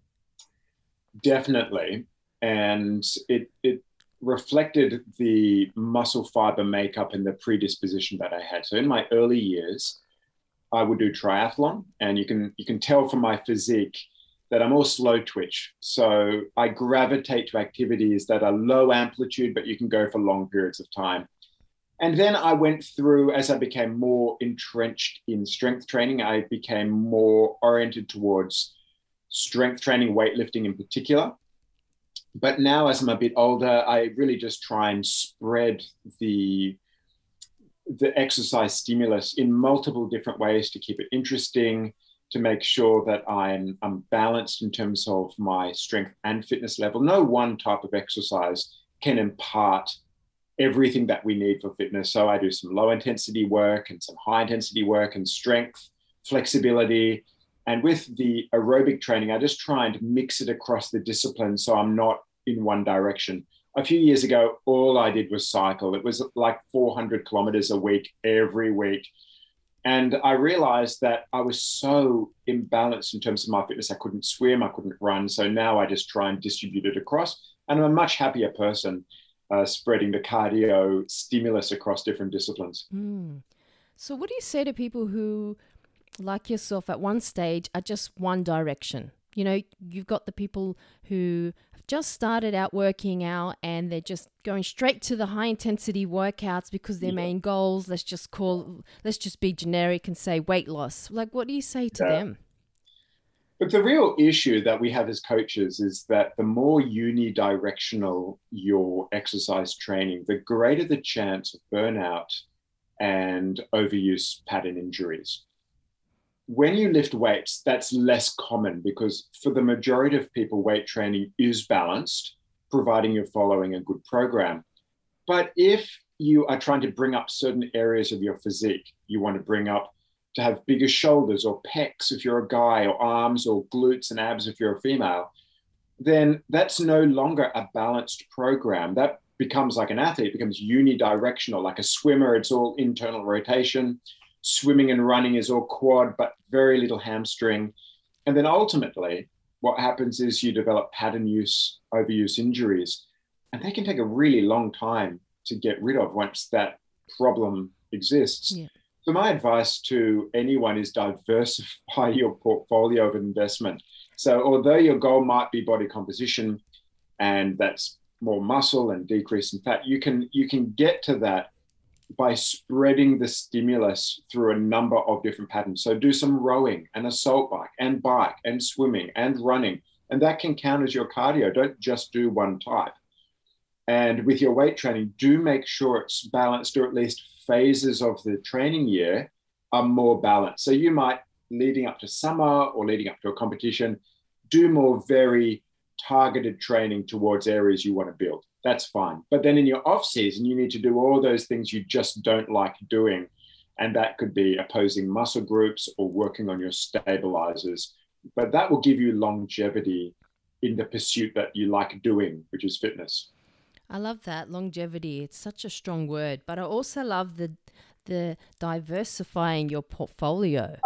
Definitely, 1.24 2.06
and 2.44 3.04
it 3.28 3.50
it 3.64 3.84
reflected 4.22 5.02
the 5.18 5.72
muscle 5.74 6.26
fiber 6.26 6.64
makeup 6.64 7.14
and 7.14 7.26
the 7.26 7.34
predisposition 7.34 8.20
that 8.20 8.34
I 8.34 8.42
had. 8.44 8.68
So 8.68 8.78
in 8.78 8.88
my 8.88 9.08
early 9.12 9.40
years, 9.40 10.00
I 10.72 10.84
would 10.84 11.00
do 11.00 11.12
triathlon, 11.12 11.86
and 12.02 12.20
you 12.20 12.26
can 12.26 12.54
you 12.58 12.66
can 12.66 12.80
tell 12.80 13.10
from 13.10 13.22
my 13.22 13.42
physique 13.48 13.98
that 14.52 14.62
I'm 14.62 14.74
all 14.74 14.86
slow 14.86 15.20
twitch. 15.20 15.74
So 15.80 16.42
I 16.56 16.68
gravitate 16.68 17.48
to 17.48 17.58
activities 17.58 18.28
that 18.28 18.44
are 18.44 18.52
low 18.52 18.92
amplitude, 18.92 19.56
but 19.56 19.66
you 19.66 19.76
can 19.76 19.90
go 19.90 20.08
for 20.12 20.22
long 20.22 20.50
periods 20.50 20.80
of 20.80 20.86
time. 20.96 21.28
And 22.02 22.18
then 22.18 22.36
I 22.36 22.54
went 22.54 22.84
through, 22.84 23.34
as 23.34 23.50
I 23.52 23.58
became 23.58 24.00
more 24.00 24.36
entrenched 24.42 25.22
in 25.28 25.46
strength 25.46 25.88
training, 25.88 26.22
I 26.22 26.46
became 26.50 26.90
more 26.90 27.58
oriented 27.62 28.10
towards 28.10 28.74
strength 29.30 29.82
training, 29.82 30.16
weightlifting 30.16 30.66
in 30.66 30.74
particular 30.76 31.34
but 32.36 32.60
now 32.60 32.88
as 32.88 33.02
I'm 33.02 33.10
a 33.10 33.18
bit 33.18 33.34
older, 33.36 33.84
I 33.86 34.10
really 34.16 34.38
just 34.38 34.64
try 34.64 34.92
and 34.92 35.06
spread 35.06 35.84
the 36.20 36.78
the 37.98 38.18
exercise 38.18 38.74
stimulus 38.74 39.34
in 39.38 39.52
multiple 39.52 40.08
different 40.08 40.40
ways 40.40 40.70
to 40.70 40.80
keep 40.80 41.02
it 41.02 41.08
interesting, 41.12 41.92
to 42.30 42.40
make 42.40 42.64
sure 42.64 43.04
that 43.06 43.30
I'm, 43.30 43.78
I'm 43.82 44.06
balanced 44.12 44.62
in 44.62 44.72
terms 44.72 45.08
of 45.10 45.34
my 45.38 45.74
strength 45.74 46.14
and 46.24 46.46
fitness 46.46 46.80
level. 46.80 47.02
No 47.02 47.22
one 47.22 47.58
type 47.58 47.84
of 47.84 47.94
exercise 47.94 48.78
can 49.02 49.18
impart 49.18 49.90
everything 50.62 51.08
that 51.08 51.26
we 51.26 51.36
need 51.36 51.60
for 51.62 51.74
fitness. 51.76 52.12
So 52.14 52.30
I 52.30 52.38
do 52.38 52.52
some 52.52 52.74
low 52.74 52.92
intensity 52.92 53.46
work 53.46 53.90
and 53.90 54.02
some 54.02 54.16
high 54.24 54.44
intensity 54.44 54.84
work 54.84 55.16
and 55.16 55.28
strength, 55.28 55.90
flexibility, 56.26 57.24
and 57.68 57.84
with 57.84 58.16
the 58.18 58.50
aerobic 58.54 59.02
training, 59.02 59.32
I 59.32 59.38
just 59.38 59.60
try 59.60 59.86
and 59.86 60.02
mix 60.02 60.42
it 60.42 60.50
across 60.50 60.90
the 60.90 61.00
discipline 61.00 61.58
so 61.58 61.76
I'm 61.76 61.96
not 61.96 62.20
in 62.48 62.64
one 62.64 62.84
direction. 62.84 63.46
A 63.78 63.86
few 63.86 64.00
years 64.00 64.24
ago, 64.24 64.58
all 64.66 64.98
I 64.98 65.12
did 65.12 65.32
was 65.32 65.50
cycle. 65.50 65.96
It 65.96 66.04
was 66.04 66.26
like 66.36 66.60
400 66.72 67.26
kilometers 67.26 67.72
a 67.72 67.78
week 67.78 68.10
every 68.24 68.72
week. 68.72 69.08
And 69.86 70.18
I 70.24 70.34
realized 70.34 71.00
that 71.02 71.26
I 71.34 71.42
was 71.42 71.64
so 71.64 72.32
imbalanced 72.48 73.14
in 73.14 73.20
terms 73.20 73.46
of 73.46 73.52
my 73.52 73.66
fitness. 73.66 73.90
I 73.90 73.96
couldn't 73.96 74.26
swim, 74.26 74.62
I 74.62 74.70
couldn't 74.70 74.98
run. 75.00 75.30
So 75.30 75.48
now 75.48 75.80
I 75.80 75.86
just 75.86 76.10
try 76.10 76.30
and 76.30 76.42
distribute 76.42 76.86
it 76.86 76.98
across. 76.98 77.40
And 77.68 77.80
I'm 77.80 77.92
a 77.92 77.94
much 77.94 78.18
happier 78.18 78.50
person 78.50 79.06
uh, 79.52 79.66
spreading 79.66 80.12
the 80.12 80.20
cardio 80.20 81.10
stimulus 81.10 81.72
across 81.72 82.04
different 82.04 82.32
disciplines. 82.32 82.88
Mm. 82.94 83.42
So, 83.96 84.16
what 84.16 84.30
do 84.30 84.36
you 84.36 84.42
say 84.42 84.64
to 84.64 84.74
people 84.74 85.08
who 85.08 85.58
like 86.20 86.50
yourself 86.50 86.90
at 86.90 87.00
one 87.00 87.22
stage 87.22 87.70
are 87.74 87.82
just 87.82 88.12
one 88.18 88.44
direction. 88.44 89.12
You 89.36 89.46
know, 89.46 89.62
you've 89.80 90.08
got 90.08 90.26
the 90.26 90.32
people 90.32 90.78
who 91.06 91.54
have 91.74 91.88
just 91.88 92.12
started 92.12 92.54
out 92.54 92.74
working 92.74 93.24
out 93.24 93.56
and 93.64 93.92
they're 93.92 94.02
just 94.02 94.28
going 94.44 94.64
straight 94.64 95.02
to 95.04 95.16
the 95.16 95.28
high 95.28 95.46
intensity 95.46 96.06
workouts 96.06 96.70
because 96.70 97.00
their 97.00 97.12
yeah. 97.12 97.16
main 97.16 97.40
goals, 97.40 97.88
let's 97.88 98.04
just 98.04 98.32
call, 98.32 98.84
let's 99.06 99.18
just 99.18 99.40
be 99.40 99.54
generic 99.54 100.08
and 100.08 100.18
say 100.18 100.40
weight 100.42 100.68
loss. 100.68 101.10
Like, 101.10 101.30
what 101.34 101.48
do 101.48 101.54
you 101.54 101.62
say 101.62 101.88
to 101.90 102.04
yeah. 102.04 102.12
them? 102.12 102.38
But 103.62 103.72
the 103.72 103.82
real 103.82 104.16
issue 104.20 104.62
that 104.64 104.82
we 104.82 104.92
have 104.92 105.08
as 105.08 105.22
coaches 105.22 105.80
is 105.80 106.04
that 106.10 106.34
the 106.36 106.44
more 106.44 106.82
unidirectional 106.82 108.40
your 108.52 109.08
exercise 109.14 109.78
training, 109.78 110.26
the 110.28 110.40
greater 110.40 110.84
the 110.84 111.00
chance 111.00 111.54
of 111.54 111.62
burnout 111.74 112.26
and 113.00 113.62
overuse 113.74 114.42
pattern 114.46 114.78
injuries 114.78 115.44
when 116.54 116.76
you 116.76 116.92
lift 116.92 117.14
weights, 117.14 117.62
that's 117.66 117.94
less 117.94 118.36
common 118.36 118.82
because 118.82 119.30
for 119.42 119.54
the 119.54 119.62
majority 119.62 120.18
of 120.18 120.32
people, 120.34 120.62
weight 120.62 120.86
training 120.86 121.32
is 121.38 121.66
balanced, 121.66 122.36
providing 122.70 123.14
you're 123.14 123.26
following 123.28 123.76
a 123.76 123.80
good 123.80 124.04
program. 124.04 124.64
But 125.28 125.52
if 125.56 125.90
you 126.18 126.46
are 126.48 126.60
trying 126.60 126.82
to 126.82 126.92
bring 126.92 127.16
up 127.16 127.30
certain 127.30 127.72
areas 127.74 128.12
of 128.12 128.22
your 128.22 128.38
physique, 128.40 128.86
you 129.08 129.22
want 129.22 129.38
to 129.38 129.44
bring 129.44 129.70
up 129.70 129.96
to 130.36 130.42
have 130.42 130.66
bigger 130.66 130.88
shoulders 130.88 131.46
or 131.46 131.62
pecs 131.64 132.12
if 132.12 132.24
you're 132.24 132.40
a 132.40 132.48
guy, 132.48 132.86
or 132.86 133.02
arms 133.02 133.46
or 133.46 133.66
glutes 133.66 134.12
and 134.12 134.20
abs 134.20 134.48
if 134.48 134.60
you're 134.60 134.78
a 134.78 134.82
female, 134.82 135.32
then 136.00 136.42
that's 136.50 136.80
no 136.80 137.04
longer 137.04 137.52
a 137.54 137.68
balanced 137.74 138.26
program. 138.30 138.96
That 138.96 139.20
becomes 139.38 139.76
like 139.76 139.92
an 139.92 140.00
athlete, 140.00 140.34
becomes 140.34 140.62
unidirectional, 140.62 141.62
like 141.62 141.80
a 141.80 141.84
swimmer, 141.84 142.36
it's 142.36 142.52
all 142.52 142.76
internal 142.78 143.26
rotation 143.26 144.00
swimming 144.42 144.92
and 144.92 145.06
running 145.06 145.36
is 145.36 145.50
all 145.50 145.66
quad, 145.66 146.16
but 146.18 146.34
very 146.50 146.80
little 146.80 147.00
hamstring. 147.00 147.74
And 148.26 148.36
then 148.36 148.46
ultimately, 148.46 149.30
what 149.62 149.80
happens 149.80 150.20
is 150.20 150.44
you 150.44 150.52
develop 150.52 150.92
pattern 150.92 151.28
use, 151.28 151.80
overuse 151.94 152.40
injuries, 152.40 153.06
and 153.54 153.62
they 153.62 153.72
can 153.72 153.84
take 153.84 154.00
a 154.00 154.06
really 154.06 154.42
long 154.42 154.72
time 154.72 155.20
to 155.46 155.56
get 155.56 155.82
rid 155.82 155.98
of 155.98 156.14
once 156.14 156.48
that 156.52 156.80
problem 157.18 157.72
exists. 157.92 158.52
Yeah. 158.52 158.68
So, 159.04 159.12
my 159.12 159.32
advice 159.32 159.82
to 159.82 160.30
anyone 160.34 160.78
is 160.78 160.92
diversify 160.92 162.10
your 162.14 162.36
portfolio 162.36 163.10
of 163.10 163.16
investment. 163.16 163.82
So, 164.16 164.44
although 164.44 164.76
your 164.76 165.00
goal 165.00 165.26
might 165.26 165.52
be 165.52 165.62
body 165.62 165.88
composition, 165.88 166.62
and 167.20 167.58
that's 167.58 167.98
more 168.22 168.42
muscle 168.42 168.92
and 168.92 169.08
decrease 169.08 169.54
in 169.54 169.62
fat, 169.62 169.86
you 169.86 170.00
can 170.00 170.30
you 170.32 170.48
can 170.48 170.74
get 170.78 171.02
to 171.04 171.18
that 171.18 171.52
by 172.18 172.34
spreading 172.36 173.18
the 173.18 173.28
stimulus 173.28 174.22
through 174.32 174.52
a 174.52 174.60
number 174.60 174.98
of 174.98 175.24
different 175.24 175.50
patterns. 175.50 175.84
So 175.84 175.96
do 175.96 176.12
some 176.14 176.38
rowing 176.38 176.88
and 176.94 177.08
assault 177.08 177.50
bike 177.50 177.70
and 177.80 178.02
bike 178.02 178.36
and 178.46 178.62
swimming 178.62 179.10
and 179.16 179.40
running. 179.40 179.82
And 180.10 180.22
that 180.22 180.40
can 180.40 180.56
count 180.56 180.84
as 180.84 180.94
your 180.94 181.10
cardio. 181.10 181.54
Don't 181.54 181.80
just 181.80 182.12
do 182.12 182.30
one 182.30 182.60
type. 182.60 182.94
And 183.88 184.26
with 184.26 184.42
your 184.42 184.54
weight 184.54 184.78
training, 184.78 185.14
do 185.18 185.40
make 185.40 185.66
sure 185.66 185.98
it's 185.98 186.24
balanced, 186.28 186.78
or 186.78 186.86
at 186.86 186.94
least 186.94 187.24
phases 187.52 188.02
of 188.02 188.22
the 188.24 188.38
training 188.46 188.88
year 188.88 189.32
are 189.72 189.84
more 189.84 190.22
balanced. 190.22 190.64
So 190.64 190.72
you 190.72 190.92
might, 190.92 191.20
leading 191.50 191.86
up 191.86 192.00
to 192.00 192.08
summer 192.08 192.66
or 192.66 192.86
leading 192.86 193.10
up 193.10 193.20
to 193.22 193.30
a 193.30 193.34
competition, 193.34 194.00
do 194.50 194.70
more 194.70 195.04
very 195.08 195.64
targeted 196.08 196.60
training 196.60 197.08
towards 197.08 197.48
areas 197.48 197.84
you 197.86 197.94
want 197.94 198.10
to 198.10 198.26
build 198.26 198.44
that's 198.64 198.86
fine. 198.86 199.24
But 199.32 199.44
then 199.44 199.58
in 199.58 199.66
your 199.66 199.88
off 199.88 200.06
season, 200.06 200.46
you 200.46 200.56
need 200.56 200.72
to 200.72 200.80
do 200.80 201.00
all 201.00 201.22
those 201.22 201.46
things 201.46 201.74
you 201.74 201.84
just 201.84 202.24
don't 202.24 202.50
like 202.50 202.76
doing. 202.90 203.28
And 203.80 203.96
that 203.96 204.18
could 204.18 204.34
be 204.34 204.58
opposing 204.58 205.10
muscle 205.10 205.42
groups 205.42 205.90
or 205.98 206.10
working 206.10 206.50
on 206.50 206.60
your 206.60 206.72
stabilizers. 206.72 207.94
But 208.36 208.52
that 208.52 208.70
will 208.70 208.82
give 208.82 209.00
you 209.00 209.14
longevity 209.14 210.14
in 210.62 210.76
the 210.76 210.86
pursuit 210.86 211.32
that 211.36 211.56
you 211.56 211.68
like 211.68 212.02
doing, 212.04 212.44
which 212.52 212.64
is 212.64 212.78
fitness. 212.78 213.32
I 213.92 213.98
love 213.98 214.24
that 214.24 214.50
longevity. 214.50 215.22
It's 215.22 215.38
such 215.38 215.66
a 215.66 215.70
strong 215.70 216.08
word, 216.08 216.42
but 216.46 216.58
I 216.58 216.64
also 216.64 217.04
love 217.04 217.36
the 217.38 217.52
the 218.06 218.38
diversifying 218.60 219.70
your 219.70 219.84
portfolio. 219.84 220.78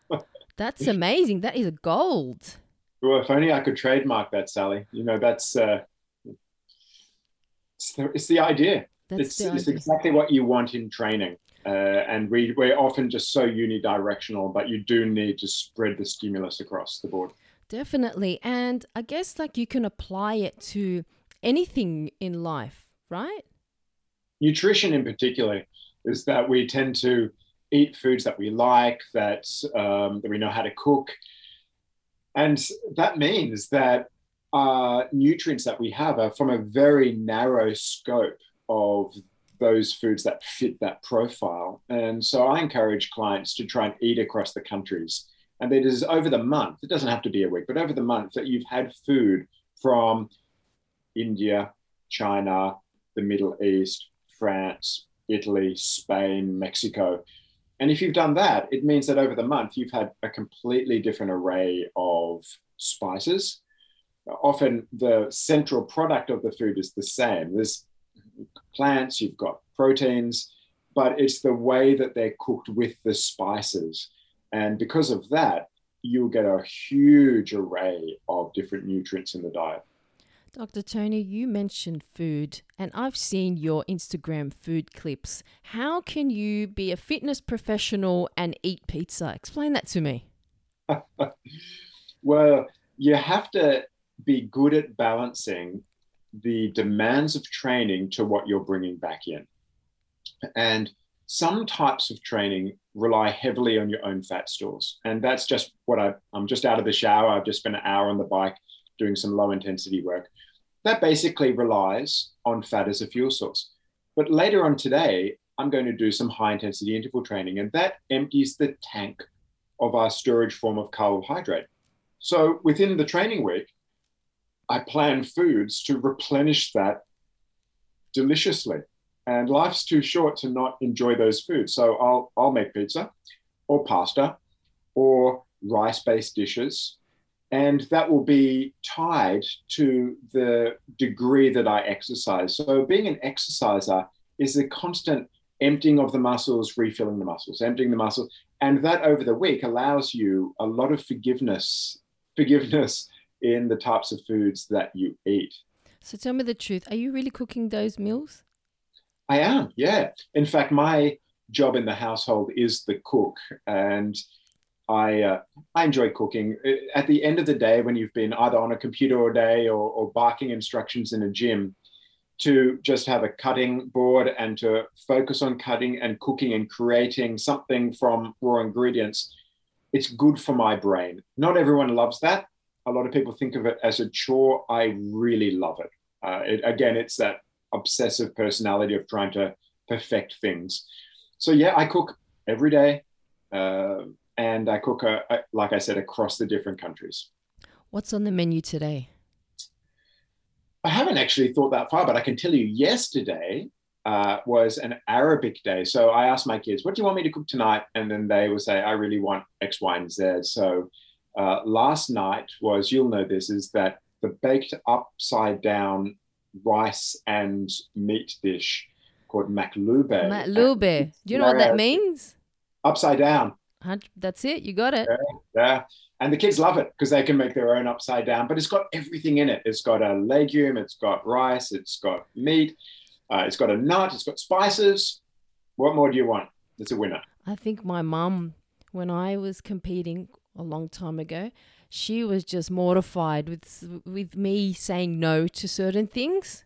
that's 0.56 0.86
amazing. 0.86 1.42
That 1.42 1.56
is 1.56 1.66
a 1.66 1.72
gold. 1.72 2.56
Well, 3.02 3.20
if 3.20 3.30
only 3.30 3.52
I 3.52 3.60
could 3.60 3.76
trademark 3.76 4.32
that, 4.32 4.50
Sally. 4.50 4.86
You 4.90 5.04
know, 5.04 5.18
that's 5.18 5.54
uh, 5.56 5.80
it's 7.76 7.92
the, 7.92 8.10
it's 8.14 8.26
the 8.26 8.40
idea. 8.40 8.86
That's 9.08 9.20
it's, 9.20 9.36
the 9.36 9.54
it's 9.54 9.68
idea. 9.68 9.74
exactly 9.74 10.10
what 10.10 10.32
you 10.32 10.44
want 10.44 10.74
in 10.74 10.90
training. 10.90 11.36
Uh, 11.66 11.68
and 12.08 12.30
we, 12.30 12.54
we're 12.56 12.78
often 12.78 13.10
just 13.10 13.30
so 13.30 13.46
unidirectional, 13.46 14.52
but 14.52 14.68
you 14.68 14.82
do 14.84 15.04
need 15.06 15.38
to 15.38 15.46
spread 15.46 15.98
the 15.98 16.04
stimulus 16.04 16.60
across 16.60 17.00
the 17.00 17.08
board. 17.08 17.30
Definitely. 17.68 18.40
And 18.42 18.86
I 18.96 19.02
guess 19.02 19.38
like 19.38 19.58
you 19.58 19.66
can 19.66 19.84
apply 19.84 20.34
it 20.34 20.58
to 20.72 21.04
anything 21.42 22.10
in 22.20 22.42
life, 22.42 22.86
right? 23.10 23.42
Nutrition, 24.40 24.92
in 24.92 25.04
particular, 25.04 25.64
is 26.04 26.24
that 26.24 26.48
we 26.48 26.66
tend 26.66 26.96
to 26.96 27.30
eat 27.70 27.96
foods 27.96 28.24
that 28.24 28.38
we 28.38 28.50
like, 28.50 29.00
that 29.14 29.44
um, 29.74 30.20
that 30.22 30.30
we 30.30 30.38
know 30.38 30.50
how 30.50 30.62
to 30.62 30.70
cook, 30.76 31.08
and 32.34 32.62
that 32.96 33.18
means 33.18 33.68
that 33.70 34.06
uh, 34.52 35.04
nutrients 35.12 35.64
that 35.64 35.80
we 35.80 35.90
have 35.90 36.18
are 36.18 36.30
from 36.30 36.50
a 36.50 36.58
very 36.58 37.12
narrow 37.12 37.74
scope 37.74 38.38
of 38.68 39.14
those 39.60 39.92
foods 39.92 40.22
that 40.22 40.42
fit 40.44 40.78
that 40.80 41.02
profile. 41.02 41.82
And 41.88 42.24
so 42.24 42.46
I 42.46 42.60
encourage 42.60 43.10
clients 43.10 43.54
to 43.56 43.66
try 43.66 43.86
and 43.86 43.94
eat 44.00 44.18
across 44.18 44.52
the 44.52 44.60
countries. 44.60 45.26
And 45.60 45.72
it 45.72 45.84
is 45.84 46.04
over 46.04 46.30
the 46.30 46.42
month, 46.42 46.78
it 46.82 46.90
doesn't 46.90 47.08
have 47.08 47.22
to 47.22 47.30
be 47.30 47.42
a 47.42 47.48
week, 47.48 47.64
but 47.66 47.76
over 47.76 47.92
the 47.92 48.02
month 48.02 48.34
that 48.34 48.46
you've 48.46 48.68
had 48.70 48.92
food 49.04 49.46
from 49.82 50.28
India, 51.20 51.72
China, 52.08 52.76
the 53.16 53.22
Middle 53.22 53.56
East, 53.62 54.08
France, 54.38 55.06
Italy, 55.28 55.74
Spain, 55.76 56.58
Mexico. 56.58 57.24
And 57.80 57.90
if 57.90 58.00
you've 58.00 58.14
done 58.14 58.34
that, 58.34 58.68
it 58.72 58.84
means 58.84 59.06
that 59.06 59.18
over 59.18 59.34
the 59.34 59.46
month 59.46 59.76
you've 59.76 59.92
had 59.92 60.12
a 60.22 60.28
completely 60.28 61.00
different 61.00 61.32
array 61.32 61.86
of 61.96 62.44
spices. 62.76 63.60
Often 64.42 64.86
the 64.92 65.26
central 65.30 65.82
product 65.82 66.30
of 66.30 66.42
the 66.42 66.52
food 66.52 66.78
is 66.78 66.92
the 66.92 67.02
same. 67.02 67.54
There's 67.54 67.86
plants, 68.74 69.20
you've 69.20 69.36
got 69.36 69.60
proteins, 69.76 70.52
but 70.94 71.20
it's 71.20 71.40
the 71.40 71.52
way 71.52 71.94
that 71.94 72.14
they're 72.14 72.34
cooked 72.40 72.68
with 72.68 72.96
the 73.04 73.14
spices. 73.14 74.10
And 74.52 74.78
because 74.78 75.10
of 75.10 75.28
that, 75.30 75.68
you'll 76.02 76.28
get 76.28 76.44
a 76.44 76.62
huge 76.62 77.54
array 77.54 78.18
of 78.28 78.52
different 78.54 78.86
nutrients 78.86 79.34
in 79.34 79.42
the 79.42 79.50
diet. 79.50 79.82
Dr. 80.52 80.82
Tony, 80.82 81.20
you 81.20 81.46
mentioned 81.46 82.02
food, 82.14 82.62
and 82.78 82.90
I've 82.94 83.16
seen 83.16 83.56
your 83.56 83.84
Instagram 83.88 84.52
food 84.52 84.94
clips. 84.94 85.42
How 85.62 86.00
can 86.00 86.30
you 86.30 86.66
be 86.66 86.90
a 86.90 86.96
fitness 86.96 87.40
professional 87.40 88.28
and 88.36 88.58
eat 88.62 88.86
pizza? 88.86 89.32
Explain 89.34 89.74
that 89.74 89.86
to 89.88 90.00
me. 90.00 90.26
well, 92.22 92.66
you 92.96 93.14
have 93.14 93.50
to 93.52 93.84
be 94.24 94.42
good 94.42 94.74
at 94.74 94.96
balancing 94.96 95.82
the 96.42 96.72
demands 96.72 97.36
of 97.36 97.44
training 97.44 98.10
to 98.10 98.24
what 98.24 98.46
you're 98.48 98.60
bringing 98.60 98.96
back 98.96 99.22
in. 99.26 99.46
And 100.56 100.90
some 101.26 101.66
types 101.66 102.10
of 102.10 102.22
training 102.22 102.72
rely 102.94 103.30
heavily 103.30 103.78
on 103.78 103.90
your 103.90 104.04
own 104.04 104.22
fat 104.22 104.48
stores. 104.48 104.98
And 105.04 105.22
that's 105.22 105.46
just 105.46 105.72
what 105.84 105.98
I, 105.98 106.14
I'm 106.32 106.46
just 106.46 106.64
out 106.64 106.78
of 106.78 106.84
the 106.84 106.92
shower. 106.92 107.28
I've 107.28 107.44
just 107.44 107.60
spent 107.60 107.76
an 107.76 107.82
hour 107.84 108.08
on 108.08 108.18
the 108.18 108.24
bike 108.24 108.56
doing 108.98 109.16
some 109.16 109.36
low 109.36 109.50
intensity 109.50 110.02
work. 110.02 110.28
That 110.84 111.00
basically 111.00 111.52
relies 111.52 112.30
on 112.44 112.62
fat 112.62 112.88
as 112.88 113.02
a 113.02 113.06
fuel 113.06 113.30
source. 113.30 113.70
But 114.16 114.30
later 114.30 114.64
on 114.64 114.76
today, 114.76 115.36
I'm 115.58 115.70
going 115.70 115.86
to 115.86 115.92
do 115.92 116.12
some 116.12 116.28
high 116.28 116.52
intensity 116.52 116.96
interval 116.96 117.22
training, 117.22 117.58
and 117.58 117.70
that 117.72 117.94
empties 118.10 118.56
the 118.56 118.76
tank 118.82 119.22
of 119.80 119.94
our 119.94 120.10
storage 120.10 120.54
form 120.54 120.78
of 120.78 120.90
carbohydrate. 120.90 121.66
So 122.18 122.60
within 122.64 122.96
the 122.96 123.04
training 123.04 123.44
week, 123.44 123.68
I 124.68 124.80
plan 124.80 125.24
foods 125.24 125.82
to 125.84 125.98
replenish 125.98 126.72
that 126.72 127.02
deliciously. 128.12 128.78
And 129.26 129.48
life's 129.48 129.84
too 129.84 130.02
short 130.02 130.36
to 130.38 130.48
not 130.48 130.78
enjoy 130.80 131.14
those 131.14 131.42
foods. 131.42 131.74
So 131.74 131.96
I'll, 131.96 132.32
I'll 132.36 132.52
make 132.52 132.72
pizza 132.74 133.10
or 133.66 133.84
pasta 133.84 134.36
or 134.94 135.44
rice 135.62 136.02
based 136.02 136.34
dishes. 136.34 136.96
And 137.50 137.86
that 137.90 138.10
will 138.10 138.24
be 138.24 138.74
tied 138.84 139.44
to 139.70 140.16
the 140.32 140.76
degree 140.98 141.52
that 141.52 141.66
I 141.66 141.80
exercise. 141.80 142.56
So 142.56 142.84
being 142.84 143.08
an 143.08 143.18
exerciser 143.22 144.06
is 144.38 144.56
a 144.56 144.68
constant 144.68 145.28
emptying 145.60 145.98
of 145.98 146.12
the 146.12 146.18
muscles, 146.18 146.74
refilling 146.76 147.18
the 147.18 147.24
muscles, 147.24 147.62
emptying 147.62 147.90
the 147.90 147.96
muscles. 147.96 148.30
And 148.60 148.84
that 148.84 149.02
over 149.02 149.24
the 149.24 149.34
week 149.34 149.62
allows 149.62 150.14
you 150.14 150.54
a 150.60 150.66
lot 150.66 150.92
of 150.92 151.04
forgiveness, 151.04 151.98
forgiveness 152.36 153.08
in 153.40 153.68
the 153.68 153.76
types 153.76 154.12
of 154.12 154.20
foods 154.26 154.66
that 154.68 154.90
you 154.94 155.16
eat. 155.26 155.54
So 156.02 156.16
tell 156.16 156.32
me 156.32 156.44
the 156.44 156.54
truth. 156.54 156.84
Are 156.90 156.96
you 156.96 157.12
really 157.12 157.30
cooking 157.30 157.68
those 157.68 157.98
meals? 157.98 158.44
I 159.28 159.40
am, 159.40 159.70
yeah. 159.76 160.10
In 160.34 160.46
fact, 160.46 160.72
my 160.72 161.18
job 161.50 161.76
in 161.76 161.84
the 161.84 161.94
household 161.94 162.52
is 162.56 162.84
the 162.84 163.00
cook. 163.04 163.36
And 163.66 164.16
I, 164.88 165.22
uh, 165.22 165.40
I 165.74 165.84
enjoy 165.84 166.10
cooking. 166.10 166.56
At 166.94 167.06
the 167.06 167.22
end 167.22 167.38
of 167.38 167.46
the 167.46 167.54
day, 167.54 167.82
when 167.82 167.96
you've 167.96 168.12
been 168.14 168.32
either 168.32 168.58
on 168.58 168.72
a 168.72 168.76
computer 168.76 169.20
all 169.20 169.32
day 169.32 169.68
or, 169.68 169.90
or 169.90 170.12
barking 170.12 170.50
instructions 170.50 171.12
in 171.12 171.22
a 171.22 171.30
gym, 171.30 171.74
to 172.38 172.78
just 172.82 173.06
have 173.06 173.24
a 173.24 173.28
cutting 173.28 173.88
board 173.88 174.28
and 174.38 174.56
to 174.56 174.84
focus 175.08 175.42
on 175.42 175.58
cutting 175.58 176.00
and 176.00 176.20
cooking 176.20 176.52
and 176.52 176.70
creating 176.70 177.36
something 177.36 177.92
from 177.92 178.32
raw 178.40 178.60
ingredients, 178.60 179.34
it's 179.92 180.08
good 180.10 180.40
for 180.40 180.54
my 180.54 180.76
brain. 180.76 181.20
Not 181.36 181.56
everyone 181.56 181.96
loves 181.96 182.20
that 182.20 182.46
a 182.88 182.92
lot 182.92 183.06
of 183.06 183.12
people 183.12 183.32
think 183.32 183.54
of 183.54 183.66
it 183.66 183.78
as 183.82 184.00
a 184.00 184.08
chore. 184.08 184.64
I 184.68 184.96
really 184.98 185.52
love 185.52 185.78
it. 185.80 185.90
Uh, 186.26 186.40
it 186.44 186.60
again, 186.64 186.96
it's 186.96 187.16
that 187.16 187.40
obsessive 187.72 188.34
personality 188.34 188.94
of 188.94 189.06
trying 189.06 189.32
to 189.32 189.54
perfect 189.88 190.36
things. 190.40 190.86
So 191.38 191.52
yeah, 191.52 191.74
I 191.76 191.86
cook 191.86 192.16
every 192.48 192.70
day, 192.70 193.02
uh, 193.52 194.04
and 194.38 194.70
I 194.70 194.78
cook, 194.78 195.02
a, 195.02 195.22
a, 195.28 195.38
like 195.52 195.72
I 195.72 195.78
said, 195.78 195.98
across 195.98 196.38
the 196.38 196.46
different 196.46 196.80
countries. 196.80 197.28
What's 197.90 198.12
on 198.12 198.24
the 198.24 198.30
menu 198.30 198.60
today? 198.60 199.10
I 200.84 200.90
haven't 200.90 201.18
actually 201.18 201.52
thought 201.52 201.70
that 201.70 201.90
far, 201.90 202.06
but 202.06 202.16
I 202.16 202.20
can 202.20 202.36
tell 202.36 202.54
you 202.54 202.64
yesterday 202.64 203.68
uh, 204.06 204.38
was 204.46 204.78
an 204.78 204.94
Arabic 205.08 205.60
day. 205.64 205.84
So 205.84 206.10
I 206.10 206.28
asked 206.28 206.46
my 206.46 206.58
kids, 206.58 206.84
what 206.84 206.94
do 206.94 207.00
you 207.00 207.04
want 207.04 207.16
me 207.16 207.24
to 207.24 207.30
cook 207.30 207.46
tonight? 207.48 207.82
And 207.94 208.10
then 208.10 208.28
they 208.28 208.48
would 208.48 208.62
say, 208.62 208.80
I 208.80 208.92
really 208.92 209.20
want 209.20 209.44
X, 209.60 209.80
Y, 209.80 209.96
and 209.96 210.10
Z. 210.10 210.42
So 210.42 210.88
uh, 211.36 211.60
last 211.64 212.08
night 212.08 212.50
was, 212.62 212.92
you'll 212.92 213.08
know 213.08 213.24
this, 213.24 213.50
is 213.50 213.70
that 213.72 213.98
the 214.22 214.28
baked 214.40 214.72
upside 214.86 215.60
down 215.62 216.16
rice 216.64 217.20
and 217.26 217.68
meat 217.94 218.36
dish 218.42 218.88
called 219.26 219.50
maklube. 219.50 220.08
Maklube. 220.08 221.12
Do 221.26 221.34
you 221.34 221.38
know 221.38 221.46
what 221.46 221.58
that 221.58 221.76
means? 221.76 222.36
Upside 222.84 223.18
down. 223.18 223.54
That's 224.16 224.44
it. 224.44 224.62
You 224.62 224.72
got 224.72 224.94
it. 224.94 225.08
Yeah. 225.08 225.16
yeah. 225.54 225.82
And 226.20 226.32
the 226.32 226.36
kids 226.36 226.58
love 226.58 226.78
it 226.78 226.92
because 226.92 227.10
they 227.10 227.22
can 227.22 227.36
make 227.36 227.54
their 227.54 227.76
own 227.76 227.86
upside 227.86 228.26
down, 228.26 228.48
but 228.48 228.58
it's 228.58 228.66
got 228.66 228.86
everything 228.92 229.38
in 229.38 229.48
it. 229.48 229.62
It's 229.64 229.82
got 229.82 230.02
a 230.02 230.14
legume, 230.14 230.76
it's 230.76 230.96
got 230.96 231.24
rice, 231.24 231.70
it's 231.70 231.98
got 232.00 232.26
meat, 232.34 232.76
uh, 233.30 233.44
it's 233.46 233.56
got 233.56 233.70
a 233.70 233.76
nut, 233.76 234.12
it's 234.12 234.24
got 234.24 234.38
spices. 234.40 235.20
What 235.76 235.94
more 235.94 236.10
do 236.10 236.16
you 236.16 236.26
want? 236.26 236.48
It's 236.78 236.90
a 236.90 236.96
winner. 236.96 237.22
I 237.46 237.54
think 237.54 237.84
my 237.84 238.02
mum, 238.02 238.54
when 238.90 239.10
I 239.10 239.36
was 239.36 239.60
competing, 239.60 240.28
a 240.58 240.62
long 240.62 240.88
time 240.88 241.18
ago, 241.18 241.50
she 241.88 242.24
was 242.24 242.44
just 242.44 242.70
mortified 242.70 243.48
with 243.48 244.02
with 244.04 244.36
me 244.36 244.72
saying 244.72 245.18
no 245.18 245.46
to 245.46 245.68
certain 245.68 246.06
things. 246.06 246.64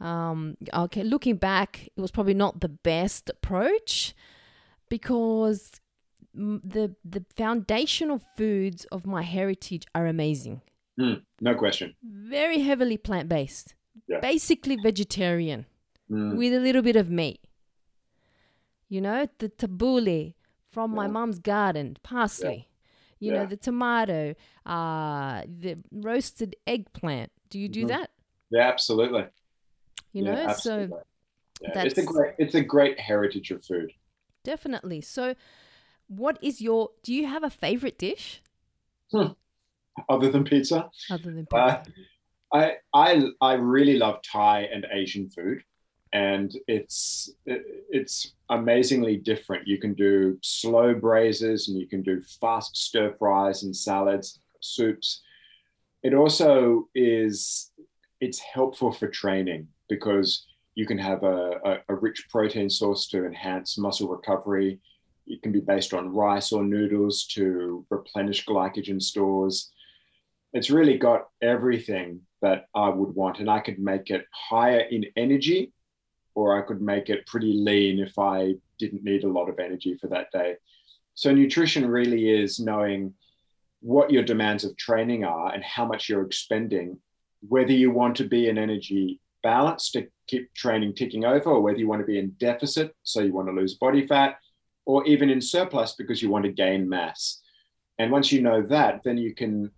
Um, 0.00 0.56
okay, 0.74 1.04
looking 1.04 1.36
back, 1.36 1.88
it 1.94 2.00
was 2.00 2.10
probably 2.10 2.34
not 2.34 2.60
the 2.60 2.68
best 2.68 3.30
approach 3.30 4.14
because 4.88 5.70
the 6.34 6.94
the 7.04 7.24
foundational 7.36 8.20
foods 8.36 8.84
of 8.86 9.06
my 9.06 9.22
heritage 9.22 9.86
are 9.94 10.06
amazing. 10.06 10.62
Mm, 10.98 11.22
no 11.40 11.54
question. 11.54 11.94
Very 12.02 12.60
heavily 12.60 12.96
plant 12.96 13.28
based. 13.28 13.74
Yeah. 14.08 14.20
Basically 14.20 14.76
vegetarian 14.82 15.66
mm. 16.10 16.36
with 16.36 16.52
a 16.52 16.60
little 16.60 16.82
bit 16.82 16.96
of 16.96 17.10
meat. 17.10 17.40
You 18.88 19.00
know, 19.00 19.28
the 19.38 19.48
tabbouleh 19.48 20.34
from 20.70 20.92
yeah. 20.92 20.96
my 20.96 21.06
mom's 21.06 21.38
garden, 21.38 21.96
parsley 22.02 22.68
you 23.22 23.32
yeah. 23.32 23.42
know, 23.42 23.46
the 23.46 23.56
tomato, 23.56 24.34
uh, 24.66 25.42
the 25.46 25.78
roasted 25.92 26.56
eggplant. 26.66 27.30
Do 27.50 27.60
you 27.60 27.68
do 27.68 27.80
mm-hmm. 27.80 27.88
that? 27.88 28.10
Yeah, 28.50 28.68
absolutely. 28.68 29.26
You 30.12 30.24
know, 30.24 30.32
absolutely. 30.32 30.98
so 31.62 31.72
it's 31.76 31.98
a 31.98 32.02
great 32.02 32.34
it's 32.38 32.54
a 32.56 32.60
great 32.60 32.98
heritage 32.98 33.52
of 33.52 33.64
food. 33.64 33.92
Definitely. 34.42 35.02
So, 35.02 35.36
what 36.16 36.38
is 36.42 36.60
your? 36.60 36.90
Do 37.02 37.12
you 37.14 37.26
have 37.26 37.42
a 37.42 37.50
favorite 37.50 37.98
dish? 37.98 38.42
Hmm. 39.10 39.32
Other 40.08 40.30
than 40.30 40.44
pizza. 40.44 40.90
Other 41.10 41.32
than 41.32 41.46
uh, 41.52 41.76
pizza. 41.76 41.92
Uh, 42.52 42.56
I 42.56 42.76
I 42.94 43.22
I 43.40 43.52
really 43.54 43.98
love 43.98 44.20
Thai 44.22 44.68
and 44.72 44.86
Asian 44.92 45.28
food 45.28 45.62
and 46.12 46.54
it's 46.68 47.30
it's 47.46 48.34
amazingly 48.50 49.16
different. 49.16 49.66
You 49.66 49.78
can 49.78 49.94
do 49.94 50.38
slow 50.42 50.94
braises 50.94 51.68
and 51.68 51.78
you 51.78 51.88
can 51.88 52.02
do 52.02 52.20
fast 52.40 52.76
stir 52.76 53.14
fries 53.18 53.62
and 53.62 53.74
salads, 53.74 54.40
soups. 54.60 55.22
It 56.02 56.14
also 56.14 56.88
is 56.94 57.70
it's 58.20 58.38
helpful 58.38 58.92
for 58.92 59.08
training 59.08 59.68
because 59.88 60.46
you 60.74 60.86
can 60.86 60.98
have 60.98 61.22
a, 61.22 61.52
a, 61.64 61.76
a 61.88 61.94
rich 61.94 62.26
protein 62.30 62.68
source 62.68 63.06
to 63.08 63.24
enhance 63.24 63.78
muscle 63.78 64.08
recovery. 64.08 64.80
It 65.26 65.42
can 65.42 65.52
be 65.52 65.60
based 65.60 65.94
on 65.94 66.14
rice 66.14 66.52
or 66.52 66.64
noodles 66.64 67.26
to 67.34 67.86
replenish 67.90 68.44
glycogen 68.44 69.00
stores. 69.00 69.70
It's 70.52 70.70
really 70.70 70.98
got 70.98 71.28
everything 71.40 72.20
that 72.42 72.66
I 72.74 72.88
would 72.88 73.14
want. 73.14 73.38
And 73.38 73.50
I 73.50 73.60
could 73.60 73.78
make 73.78 74.10
it 74.10 74.26
higher 74.32 74.80
in 74.80 75.06
energy, 75.16 75.72
or 76.34 76.58
I 76.58 76.66
could 76.66 76.82
make 76.82 77.08
it 77.08 77.26
pretty 77.26 77.52
lean 77.52 77.98
if 77.98 78.18
I 78.18 78.54
didn't 78.78 79.04
need 79.04 79.24
a 79.24 79.28
lot 79.28 79.48
of 79.48 79.58
energy 79.58 79.96
for 80.00 80.08
that 80.08 80.30
day. 80.32 80.56
So, 81.14 81.32
nutrition 81.32 81.86
really 81.86 82.30
is 82.30 82.58
knowing 82.58 83.14
what 83.80 84.10
your 84.10 84.22
demands 84.22 84.64
of 84.64 84.76
training 84.76 85.24
are 85.24 85.52
and 85.52 85.62
how 85.62 85.84
much 85.84 86.08
you're 86.08 86.24
expending, 86.24 86.98
whether 87.48 87.72
you 87.72 87.90
want 87.90 88.16
to 88.16 88.24
be 88.24 88.48
in 88.48 88.56
energy 88.56 89.20
balance 89.42 89.90
to 89.90 90.06
keep 90.28 90.52
training 90.54 90.94
ticking 90.94 91.24
over, 91.24 91.50
or 91.50 91.60
whether 91.60 91.78
you 91.78 91.88
want 91.88 92.00
to 92.00 92.06
be 92.06 92.18
in 92.18 92.30
deficit, 92.38 92.94
so 93.02 93.20
you 93.20 93.32
want 93.32 93.48
to 93.48 93.54
lose 93.54 93.74
body 93.74 94.06
fat, 94.06 94.36
or 94.84 95.06
even 95.06 95.30
in 95.30 95.40
surplus 95.40 95.94
because 95.94 96.22
you 96.22 96.30
want 96.30 96.44
to 96.44 96.52
gain 96.52 96.88
mass. 96.88 97.40
And 97.98 98.10
once 98.10 98.32
you 98.32 98.42
know 98.42 98.62
that, 98.62 99.02
then 99.04 99.16
you 99.16 99.34
can 99.34 99.70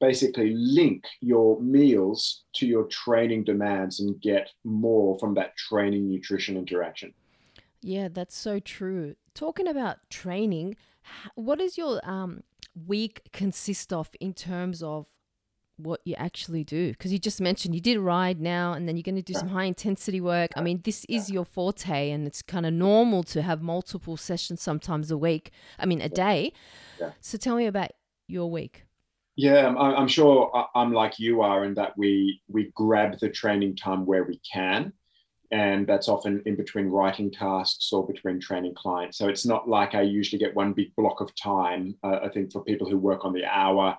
basically 0.00 0.54
link 0.54 1.04
your 1.20 1.60
meals 1.60 2.44
to 2.54 2.66
your 2.66 2.84
training 2.84 3.44
demands 3.44 4.00
and 4.00 4.20
get 4.20 4.50
more 4.64 5.18
from 5.18 5.34
that 5.34 5.56
training 5.56 6.08
nutrition 6.08 6.56
interaction. 6.56 7.12
Yeah, 7.82 8.08
that's 8.08 8.36
so 8.36 8.58
true. 8.58 9.16
Talking 9.34 9.68
about 9.68 9.98
training, 10.10 10.76
what 11.34 11.58
does 11.58 11.76
your 11.76 12.00
um, 12.08 12.42
week 12.86 13.22
consist 13.32 13.92
of 13.92 14.10
in 14.20 14.34
terms 14.34 14.82
of 14.82 15.06
what 15.78 16.00
you 16.04 16.14
actually 16.16 16.64
do? 16.64 16.90
Because 16.90 17.12
you 17.12 17.18
just 17.18 17.40
mentioned 17.40 17.74
you 17.74 17.80
did 17.80 17.98
ride 17.98 18.40
now 18.40 18.72
and 18.72 18.88
then 18.88 18.96
you're 18.96 19.02
going 19.02 19.16
to 19.16 19.22
do 19.22 19.34
some 19.34 19.48
high 19.48 19.64
intensity 19.64 20.20
work. 20.20 20.50
I 20.56 20.60
mean, 20.60 20.80
this 20.84 21.06
is 21.08 21.30
your 21.30 21.44
forte 21.44 22.10
and 22.10 22.26
it's 22.26 22.42
kind 22.42 22.66
of 22.66 22.72
normal 22.72 23.22
to 23.24 23.42
have 23.42 23.62
multiple 23.62 24.16
sessions 24.16 24.60
sometimes 24.60 25.10
a 25.10 25.18
week, 25.18 25.50
I 25.78 25.86
mean, 25.86 26.00
a 26.00 26.08
day. 26.08 26.52
Yeah. 27.00 27.12
So 27.20 27.38
tell 27.38 27.56
me 27.56 27.66
about 27.66 27.90
your 28.26 28.50
week. 28.50 28.84
Yeah, 29.36 29.68
I'm 29.68 30.08
sure 30.08 30.50
I'm 30.74 30.92
like 30.92 31.20
you 31.20 31.42
are 31.42 31.64
in 31.64 31.74
that 31.74 31.96
we 31.96 32.42
we 32.48 32.72
grab 32.74 33.20
the 33.20 33.28
training 33.28 33.76
time 33.76 34.04
where 34.04 34.24
we 34.24 34.40
can, 34.40 34.92
and 35.52 35.86
that's 35.86 36.08
often 36.08 36.42
in 36.44 36.56
between 36.56 36.88
writing 36.88 37.30
tasks 37.30 37.92
or 37.92 38.04
between 38.04 38.40
training 38.40 38.74
clients. 38.74 39.16
So 39.16 39.28
it's 39.28 39.46
not 39.46 39.68
like 39.68 39.94
I 39.94 40.02
usually 40.02 40.40
get 40.40 40.56
one 40.56 40.72
big 40.72 40.92
block 40.96 41.20
of 41.20 41.32
time. 41.36 41.94
Uh, 42.02 42.18
I 42.24 42.30
think 42.30 42.50
for 42.50 42.64
people 42.64 42.90
who 42.90 42.98
work 42.98 43.24
on 43.24 43.32
the 43.32 43.44
hour, 43.44 43.96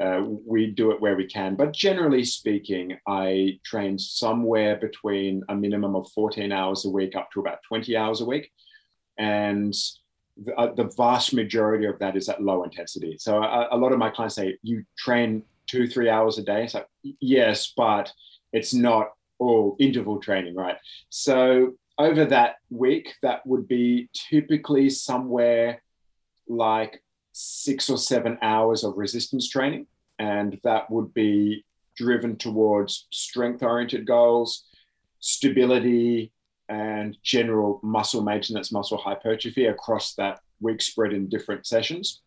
uh, 0.00 0.22
we 0.46 0.66
do 0.70 0.92
it 0.92 1.00
where 1.00 1.16
we 1.16 1.26
can. 1.26 1.56
But 1.56 1.72
generally 1.72 2.24
speaking, 2.24 2.96
I 3.06 3.58
train 3.64 3.98
somewhere 3.98 4.76
between 4.76 5.42
a 5.48 5.54
minimum 5.54 5.96
of 5.96 6.10
14 6.12 6.52
hours 6.52 6.84
a 6.84 6.90
week 6.90 7.16
up 7.16 7.30
to 7.32 7.40
about 7.40 7.58
20 7.66 7.96
hours 7.96 8.20
a 8.20 8.24
week, 8.24 8.50
and 9.18 9.74
the, 10.36 10.54
uh, 10.54 10.72
the, 10.74 10.90
vast 10.96 11.34
majority 11.34 11.86
of 11.86 11.98
that 11.98 12.16
is 12.16 12.28
at 12.28 12.42
low 12.42 12.62
intensity. 12.62 13.16
So 13.18 13.42
a, 13.42 13.68
a, 13.72 13.76
lot 13.76 13.92
of 13.92 13.98
my 13.98 14.10
clients 14.10 14.36
say, 14.36 14.56
"You 14.62 14.84
train 14.96 15.42
two, 15.66 15.88
three 15.88 16.08
hours 16.08 16.38
a 16.38 16.42
day." 16.44 16.68
So 16.68 16.84
yes, 17.20 17.72
but 17.76 18.12
it's 18.52 18.72
not 18.72 19.08
all 19.40 19.76
interval 19.80 20.20
training, 20.20 20.54
right? 20.54 20.76
So 21.08 21.74
over 21.98 22.24
that 22.26 22.56
week, 22.70 23.14
that 23.22 23.44
would 23.46 23.66
be 23.66 24.08
typically 24.30 24.90
somewhere 24.90 25.82
like 26.46 27.02
six 27.40 27.88
or 27.88 27.96
seven 27.96 28.36
hours 28.42 28.82
of 28.82 28.96
resistance 28.96 29.48
training, 29.48 29.86
and 30.18 30.58
that 30.64 30.90
would 30.90 31.14
be 31.14 31.64
driven 31.96 32.36
towards 32.36 33.06
strength-oriented 33.10 34.04
goals, 34.04 34.64
stability, 35.20 36.32
and 36.68 37.16
general 37.22 37.80
muscle 37.82 38.22
maintenance, 38.22 38.72
muscle 38.72 38.98
hypertrophy 38.98 39.66
across 39.66 40.14
that 40.14 40.40
week 40.60 40.82
spread 40.82 41.12
in 41.12 41.28
different 41.28 41.64
sessions. 41.64 42.22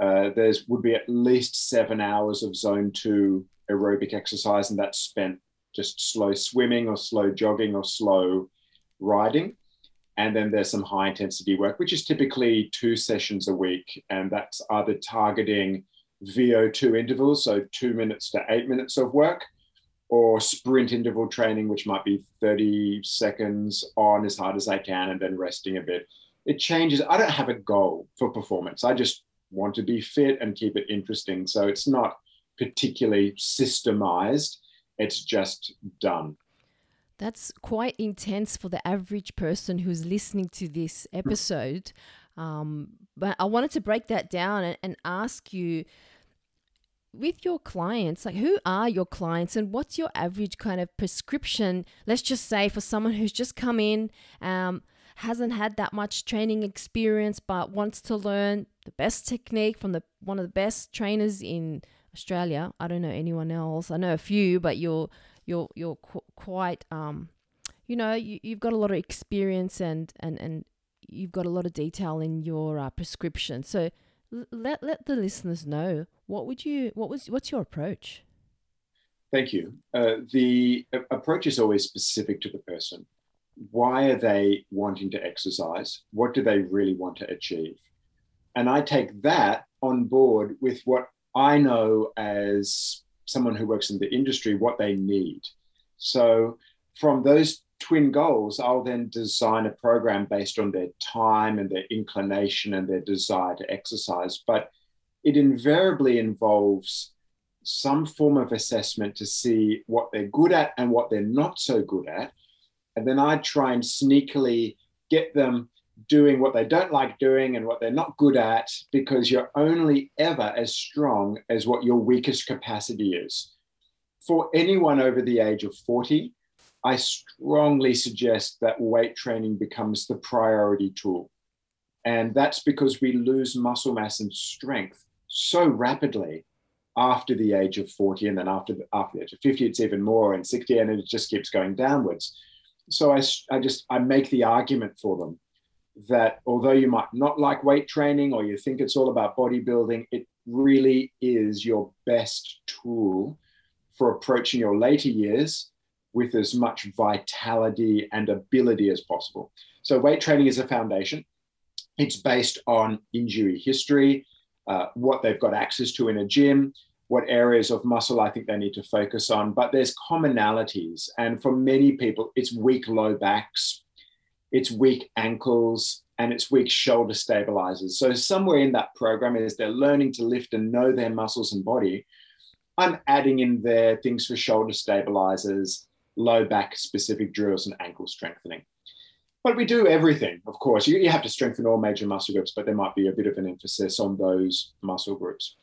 Uh, 0.00 0.30
there 0.34 0.52
would 0.68 0.82
be 0.82 0.94
at 0.94 1.08
least 1.08 1.68
seven 1.68 2.00
hours 2.00 2.42
of 2.42 2.56
zone 2.56 2.90
two 2.92 3.44
aerobic 3.70 4.14
exercise, 4.14 4.70
and 4.70 4.78
that's 4.78 4.98
spent 4.98 5.38
just 5.76 6.12
slow 6.12 6.32
swimming 6.32 6.88
or 6.88 6.96
slow 6.96 7.30
jogging 7.30 7.74
or 7.76 7.84
slow 7.84 8.48
riding. 8.98 9.56
And 10.18 10.34
then 10.34 10.50
there's 10.50 10.70
some 10.70 10.82
high 10.82 11.08
intensity 11.08 11.56
work, 11.56 11.78
which 11.78 11.92
is 11.92 12.04
typically 12.04 12.70
two 12.72 12.96
sessions 12.96 13.46
a 13.48 13.54
week. 13.54 14.04
And 14.10 14.30
that's 14.30 14.60
either 14.68 14.94
targeting 14.94 15.84
VO2 16.26 16.98
intervals, 16.98 17.44
so 17.44 17.64
two 17.70 17.94
minutes 17.94 18.30
to 18.30 18.44
eight 18.50 18.68
minutes 18.68 18.96
of 18.96 19.14
work, 19.14 19.44
or 20.08 20.40
sprint 20.40 20.92
interval 20.92 21.28
training, 21.28 21.68
which 21.68 21.86
might 21.86 22.04
be 22.04 22.24
30 22.40 23.00
seconds 23.04 23.84
on 23.96 24.26
as 24.26 24.36
hard 24.36 24.56
as 24.56 24.66
I 24.66 24.78
can 24.78 25.10
and 25.10 25.20
then 25.20 25.38
resting 25.38 25.76
a 25.76 25.82
bit. 25.82 26.08
It 26.46 26.58
changes. 26.58 27.00
I 27.08 27.16
don't 27.16 27.30
have 27.30 27.48
a 27.48 27.54
goal 27.54 28.08
for 28.18 28.30
performance. 28.30 28.82
I 28.82 28.94
just 28.94 29.22
want 29.52 29.76
to 29.76 29.82
be 29.82 30.00
fit 30.00 30.38
and 30.40 30.56
keep 30.56 30.76
it 30.76 30.90
interesting. 30.90 31.46
So 31.46 31.68
it's 31.68 31.86
not 31.86 32.16
particularly 32.58 33.34
systemized, 33.38 34.56
it's 34.98 35.22
just 35.24 35.74
done. 36.00 36.36
That's 37.18 37.52
quite 37.62 37.96
intense 37.98 38.56
for 38.56 38.68
the 38.68 38.86
average 38.86 39.34
person 39.36 39.78
who's 39.78 40.06
listening 40.06 40.48
to 40.50 40.68
this 40.68 41.06
episode. 41.12 41.92
Um, 42.36 42.90
but 43.16 43.34
I 43.40 43.44
wanted 43.46 43.72
to 43.72 43.80
break 43.80 44.06
that 44.06 44.30
down 44.30 44.62
and, 44.62 44.78
and 44.82 44.96
ask 45.04 45.52
you 45.52 45.84
with 47.12 47.44
your 47.44 47.58
clients, 47.58 48.24
like 48.24 48.36
who 48.36 48.58
are 48.64 48.88
your 48.88 49.06
clients 49.06 49.56
and 49.56 49.72
what's 49.72 49.98
your 49.98 50.10
average 50.14 50.58
kind 50.58 50.80
of 50.80 50.94
prescription? 50.96 51.84
Let's 52.06 52.22
just 52.22 52.46
say 52.46 52.68
for 52.68 52.80
someone 52.80 53.14
who's 53.14 53.32
just 53.32 53.56
come 53.56 53.80
in, 53.80 54.10
um, 54.40 54.82
hasn't 55.16 55.52
had 55.52 55.76
that 55.76 55.92
much 55.92 56.24
training 56.24 56.62
experience, 56.62 57.40
but 57.40 57.72
wants 57.72 58.00
to 58.02 58.14
learn 58.14 58.66
the 58.84 58.92
best 58.92 59.26
technique 59.26 59.76
from 59.76 59.90
the 59.90 60.02
one 60.20 60.38
of 60.38 60.44
the 60.44 60.52
best 60.52 60.92
trainers 60.92 61.42
in 61.42 61.82
Australia. 62.14 62.72
I 62.78 62.86
don't 62.86 63.02
know 63.02 63.08
anyone 63.08 63.50
else. 63.50 63.90
I 63.90 63.96
know 63.96 64.12
a 64.12 64.18
few, 64.18 64.60
but 64.60 64.76
you're 64.76 65.08
you're 65.48 65.68
you're 65.74 65.96
qu- 65.96 66.24
quite 66.36 66.84
um, 66.90 67.30
you 67.88 67.96
know, 67.96 68.12
you, 68.12 68.38
you've 68.42 68.60
got 68.60 68.72
a 68.72 68.76
lot 68.76 68.90
of 68.92 68.96
experience 68.98 69.80
and 69.80 70.12
and 70.20 70.38
and 70.38 70.64
you've 71.08 71.32
got 71.32 71.46
a 71.46 71.50
lot 71.50 71.66
of 71.66 71.72
detail 71.72 72.20
in 72.20 72.42
your 72.42 72.78
uh, 72.78 72.90
prescription. 72.90 73.64
So 73.64 73.90
let 74.52 74.82
let 74.82 75.06
the 75.06 75.16
listeners 75.16 75.66
know 75.66 76.06
what 76.26 76.46
would 76.46 76.64
you 76.64 76.92
what 76.94 77.08
was 77.08 77.28
what's 77.30 77.50
your 77.50 77.62
approach? 77.62 78.22
Thank 79.32 79.52
you. 79.52 79.74
Uh, 79.92 80.16
the 80.32 80.86
approach 81.10 81.46
is 81.46 81.58
always 81.58 81.84
specific 81.84 82.40
to 82.42 82.50
the 82.50 82.58
person. 82.58 83.04
Why 83.70 84.04
are 84.10 84.18
they 84.18 84.64
wanting 84.70 85.10
to 85.12 85.24
exercise? 85.24 86.02
What 86.12 86.32
do 86.32 86.42
they 86.42 86.58
really 86.58 86.94
want 86.94 87.16
to 87.16 87.30
achieve? 87.30 87.76
And 88.54 88.68
i 88.68 88.80
take 88.80 89.22
that 89.22 89.64
on 89.82 90.04
board 90.04 90.56
with 90.60 90.80
what 90.84 91.06
i 91.36 91.56
know 91.58 92.10
as 92.16 93.02
someone 93.28 93.54
who 93.54 93.66
works 93.66 93.90
in 93.90 93.98
the 93.98 94.12
industry 94.12 94.54
what 94.54 94.78
they 94.78 94.94
need 94.94 95.42
so 95.98 96.58
from 96.94 97.22
those 97.22 97.62
twin 97.78 98.10
goals, 98.10 98.58
I'll 98.60 98.82
then 98.82 99.08
design 99.08 99.66
a 99.66 99.70
program 99.70 100.26
based 100.26 100.58
on 100.58 100.70
their 100.70 100.88
time 101.00 101.58
and 101.58 101.70
their 101.70 101.84
inclination 101.90 102.74
and 102.74 102.88
their 102.88 103.00
desire 103.00 103.54
to 103.56 103.70
exercise. 103.70 104.42
But 104.46 104.70
it 105.24 105.36
invariably 105.36 106.18
involves 106.18 107.12
some 107.62 108.06
form 108.06 108.36
of 108.36 108.52
assessment 108.52 109.14
to 109.16 109.26
see 109.26 109.82
what 109.86 110.08
they're 110.12 110.28
good 110.28 110.52
at 110.52 110.72
and 110.78 110.90
what 110.90 111.10
they're 111.10 111.20
not 111.20 111.58
so 111.58 111.82
good 111.82 112.08
at. 112.08 112.32
And 112.96 113.06
then 113.06 113.18
I 113.18 113.36
try 113.38 113.74
and 113.74 113.82
sneakily 113.82 114.76
get 115.10 115.34
them 115.34 115.68
doing 116.06 116.40
what 116.40 116.54
they 116.54 116.64
don't 116.64 116.92
like 116.92 117.18
doing 117.18 117.56
and 117.56 117.66
what 117.66 117.80
they're 117.80 117.90
not 117.90 118.16
good 118.16 118.36
at 118.36 118.70
because 118.92 119.30
you're 119.30 119.50
only 119.54 120.12
ever 120.18 120.54
as 120.56 120.76
strong 120.76 121.38
as 121.48 121.66
what 121.66 121.84
your 121.84 121.96
weakest 121.96 122.46
capacity 122.46 123.14
is. 123.14 123.54
For 124.26 124.50
anyone 124.54 125.00
over 125.00 125.22
the 125.22 125.40
age 125.40 125.64
of 125.64 125.74
40, 125.74 126.32
I 126.84 126.96
strongly 126.96 127.94
suggest 127.94 128.58
that 128.60 128.80
weight 128.80 129.16
training 129.16 129.56
becomes 129.56 130.06
the 130.06 130.16
priority 130.16 130.90
tool. 130.90 131.30
And 132.04 132.34
that's 132.34 132.60
because 132.60 133.00
we 133.00 133.12
lose 133.12 133.56
muscle 133.56 133.94
mass 133.94 134.20
and 134.20 134.32
strength 134.32 135.04
so 135.26 135.66
rapidly 135.66 136.44
after 136.96 137.34
the 137.34 137.52
age 137.52 137.78
of 137.78 137.90
40. 137.90 138.28
And 138.28 138.38
then 138.38 138.48
after 138.48 138.74
the, 138.74 138.86
after 138.92 139.18
the 139.18 139.24
age 139.24 139.32
of 139.32 139.40
50, 139.42 139.66
it's 139.66 139.80
even 139.80 140.02
more, 140.02 140.34
and 140.34 140.46
60, 140.46 140.78
and 140.78 140.90
it 140.90 141.04
just 141.06 141.30
keeps 141.30 141.50
going 141.50 141.74
downwards. 141.74 142.36
So 142.90 143.12
I, 143.12 143.22
I 143.50 143.58
just 143.58 143.84
I 143.90 143.98
make 143.98 144.30
the 144.30 144.44
argument 144.44 144.98
for 145.00 145.16
them 145.16 145.38
that 146.08 146.40
although 146.46 146.72
you 146.72 146.88
might 146.88 147.08
not 147.12 147.40
like 147.40 147.64
weight 147.64 147.88
training 147.88 148.32
or 148.32 148.44
you 148.44 148.56
think 148.56 148.80
it's 148.80 148.96
all 148.96 149.10
about 149.10 149.36
bodybuilding, 149.36 150.06
it 150.12 150.26
really 150.46 151.12
is 151.20 151.64
your 151.64 151.90
best 152.06 152.60
tool 152.66 153.38
for 153.96 154.12
approaching 154.12 154.60
your 154.60 154.78
later 154.78 155.08
years 155.08 155.70
with 156.12 156.34
as 156.34 156.54
much 156.54 156.86
vitality 156.96 158.08
and 158.12 158.28
ability 158.28 158.90
as 158.90 159.00
possible. 159.02 159.52
So, 159.82 159.98
weight 159.98 160.20
training 160.20 160.46
is 160.46 160.58
a 160.58 160.68
foundation. 160.68 161.24
It's 161.98 162.16
based 162.16 162.58
on 162.66 163.00
injury 163.12 163.58
history, 163.58 164.26
uh, 164.68 164.86
what 164.94 165.22
they've 165.22 165.40
got 165.40 165.54
access 165.54 165.92
to 165.92 166.08
in 166.08 166.18
a 166.18 166.26
gym, 166.26 166.72
what 167.08 167.24
areas 167.28 167.70
of 167.70 167.84
muscle 167.84 168.20
I 168.20 168.30
think 168.30 168.46
they 168.46 168.56
need 168.56 168.74
to 168.74 168.82
focus 168.84 169.30
on. 169.30 169.52
But 169.52 169.72
there's 169.72 169.94
commonalities. 170.10 171.08
And 171.18 171.42
for 171.42 171.52
many 171.56 171.92
people, 171.92 172.30
it's 172.36 172.54
weak 172.54 172.86
low 172.86 173.14
backs, 173.14 173.82
it's 174.52 174.70
weak 174.70 175.10
ankles, 175.16 176.02
and 176.18 176.32
it's 176.32 176.50
weak 176.50 176.70
shoulder 176.70 177.14
stabilizers. 177.14 177.98
So, 177.98 178.12
somewhere 178.14 178.58
in 178.58 178.72
that 178.72 178.94
program 178.94 179.36
is 179.36 179.56
they're 179.56 179.68
learning 179.68 180.12
to 180.14 180.24
lift 180.24 180.54
and 180.54 180.72
know 180.72 180.92
their 180.92 181.10
muscles 181.10 181.52
and 181.52 181.64
body 181.64 182.06
I'm 182.78 182.98
adding 183.08 183.40
in 183.40 183.60
there 183.60 183.96
things 183.96 184.26
for 184.26 184.36
shoulder 184.36 184.72
stabilizers, 184.72 185.88
low 186.16 186.44
back 186.44 186.76
specific 186.76 187.34
drills, 187.34 187.66
and 187.66 187.74
ankle 187.80 188.06
strengthening. 188.06 188.62
But 189.42 189.56
we 189.56 189.64
do 189.64 189.88
everything, 189.88 190.40
of 190.46 190.54
course. 190.60 190.86
You, 190.86 190.98
you 190.98 191.10
have 191.10 191.22
to 191.22 191.28
strengthen 191.28 191.66
all 191.66 191.76
major 191.76 192.06
muscle 192.06 192.34
groups, 192.34 192.52
but 192.54 192.66
there 192.66 192.76
might 192.76 192.94
be 192.94 193.08
a 193.08 193.12
bit 193.12 193.26
of 193.26 193.36
an 193.36 193.48
emphasis 193.48 193.98
on 193.98 194.16
those 194.16 194.72
muscle 194.80 195.16
groups. 195.16 195.56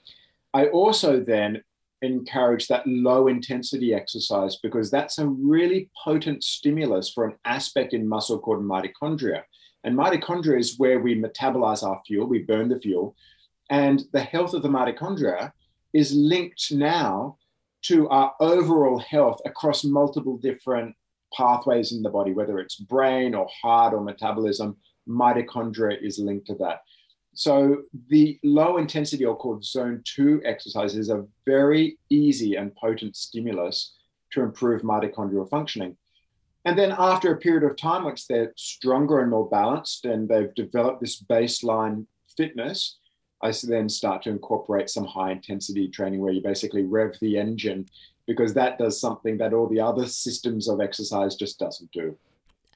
I 0.54 0.68
also 0.68 1.22
then 1.22 1.64
encourage 2.02 2.68
that 2.68 2.86
low 2.86 3.28
intensity 3.28 3.94
exercise 3.94 4.58
because 4.58 4.92
that's 4.92 5.18
a 5.18 5.28
really 5.28 5.90
potent 6.04 6.44
stimulus 6.44 7.10
for 7.10 7.26
an 7.26 7.36
aspect 7.46 7.94
in 7.94 8.08
muscle 8.08 8.40
called 8.40 8.64
mitochondria. 8.64 9.44
And 9.84 9.98
mitochondria 9.98 10.60
is 10.60 10.80
where 10.80 11.00
we 11.00 11.20
metabolize 11.20 11.84
our 11.84 12.02
fuel, 12.06 12.28
we 12.28 12.40
burn 12.40 12.70
the 12.70 12.80
fuel. 12.80 13.16
And 13.70 14.04
the 14.14 14.22
health 14.22 14.54
of 14.54 14.62
the 14.62 14.70
mitochondria 14.70 15.52
is 15.94 16.14
linked 16.14 16.72
now 16.72 17.38
to 17.84 18.10
our 18.10 18.34
overall 18.40 19.00
health 19.00 19.40
across 19.46 19.84
multiple 19.84 20.38
different 20.38 20.96
pathways 21.36 21.92
in 21.92 22.02
the 22.02 22.10
body, 22.10 22.34
whether 22.34 22.60
it's 22.60 22.76
brain 22.76 23.36
or 23.36 23.48
heart 23.62 23.94
or 23.94 24.02
metabolism. 24.02 24.76
Mitochondria 25.08 26.02
is 26.02 26.18
linked 26.18 26.48
to 26.48 26.56
that. 26.56 26.82
So 27.36 27.84
the 28.10 28.40
low 28.44 28.78
intensity 28.78 29.26
or 29.26 29.36
called 29.36 29.64
zone 29.64 30.02
two 30.06 30.42
exercise 30.46 30.96
is 30.96 31.10
a 31.10 31.26
very 31.46 31.98
easy 32.10 32.56
and 32.56 32.74
potent 32.76 33.18
stimulus 33.18 33.94
to 34.32 34.42
improve 34.42 34.82
mitochondrial 34.84 35.50
functioning. 35.50 35.98
And 36.64 36.80
then 36.80 36.96
after 36.98 37.32
a 37.32 37.38
period 37.38 37.70
of 37.70 37.76
time, 37.76 38.06
once 38.06 38.26
they're 38.26 38.54
stronger 38.56 39.20
and 39.20 39.30
more 39.30 39.48
balanced 39.50 40.06
and 40.06 40.28
they've 40.28 40.54
developed 40.56 41.02
this 41.02 41.22
baseline 41.22 42.06
fitness, 42.38 42.98
I 43.42 43.54
then 43.64 43.90
start 43.90 44.24
to 44.24 44.30
incorporate 44.30 44.90
some 44.90 45.06
high 45.06 45.32
intensity 45.32 45.90
training 45.90 46.22
where 46.22 46.32
you 46.32 46.42
basically 46.42 46.84
rev 46.84 47.18
the 47.20 47.38
engine 47.38 47.86
because 48.28 48.54
that 48.54 48.80
does 48.80 49.00
something 49.00 49.38
that 49.38 49.54
all 49.54 49.68
the 49.68 49.82
other 49.82 50.08
systems 50.08 50.68
of 50.70 50.80
exercise 50.80 51.36
just 51.36 51.60
doesn't 51.60 51.92
do. 51.92 52.18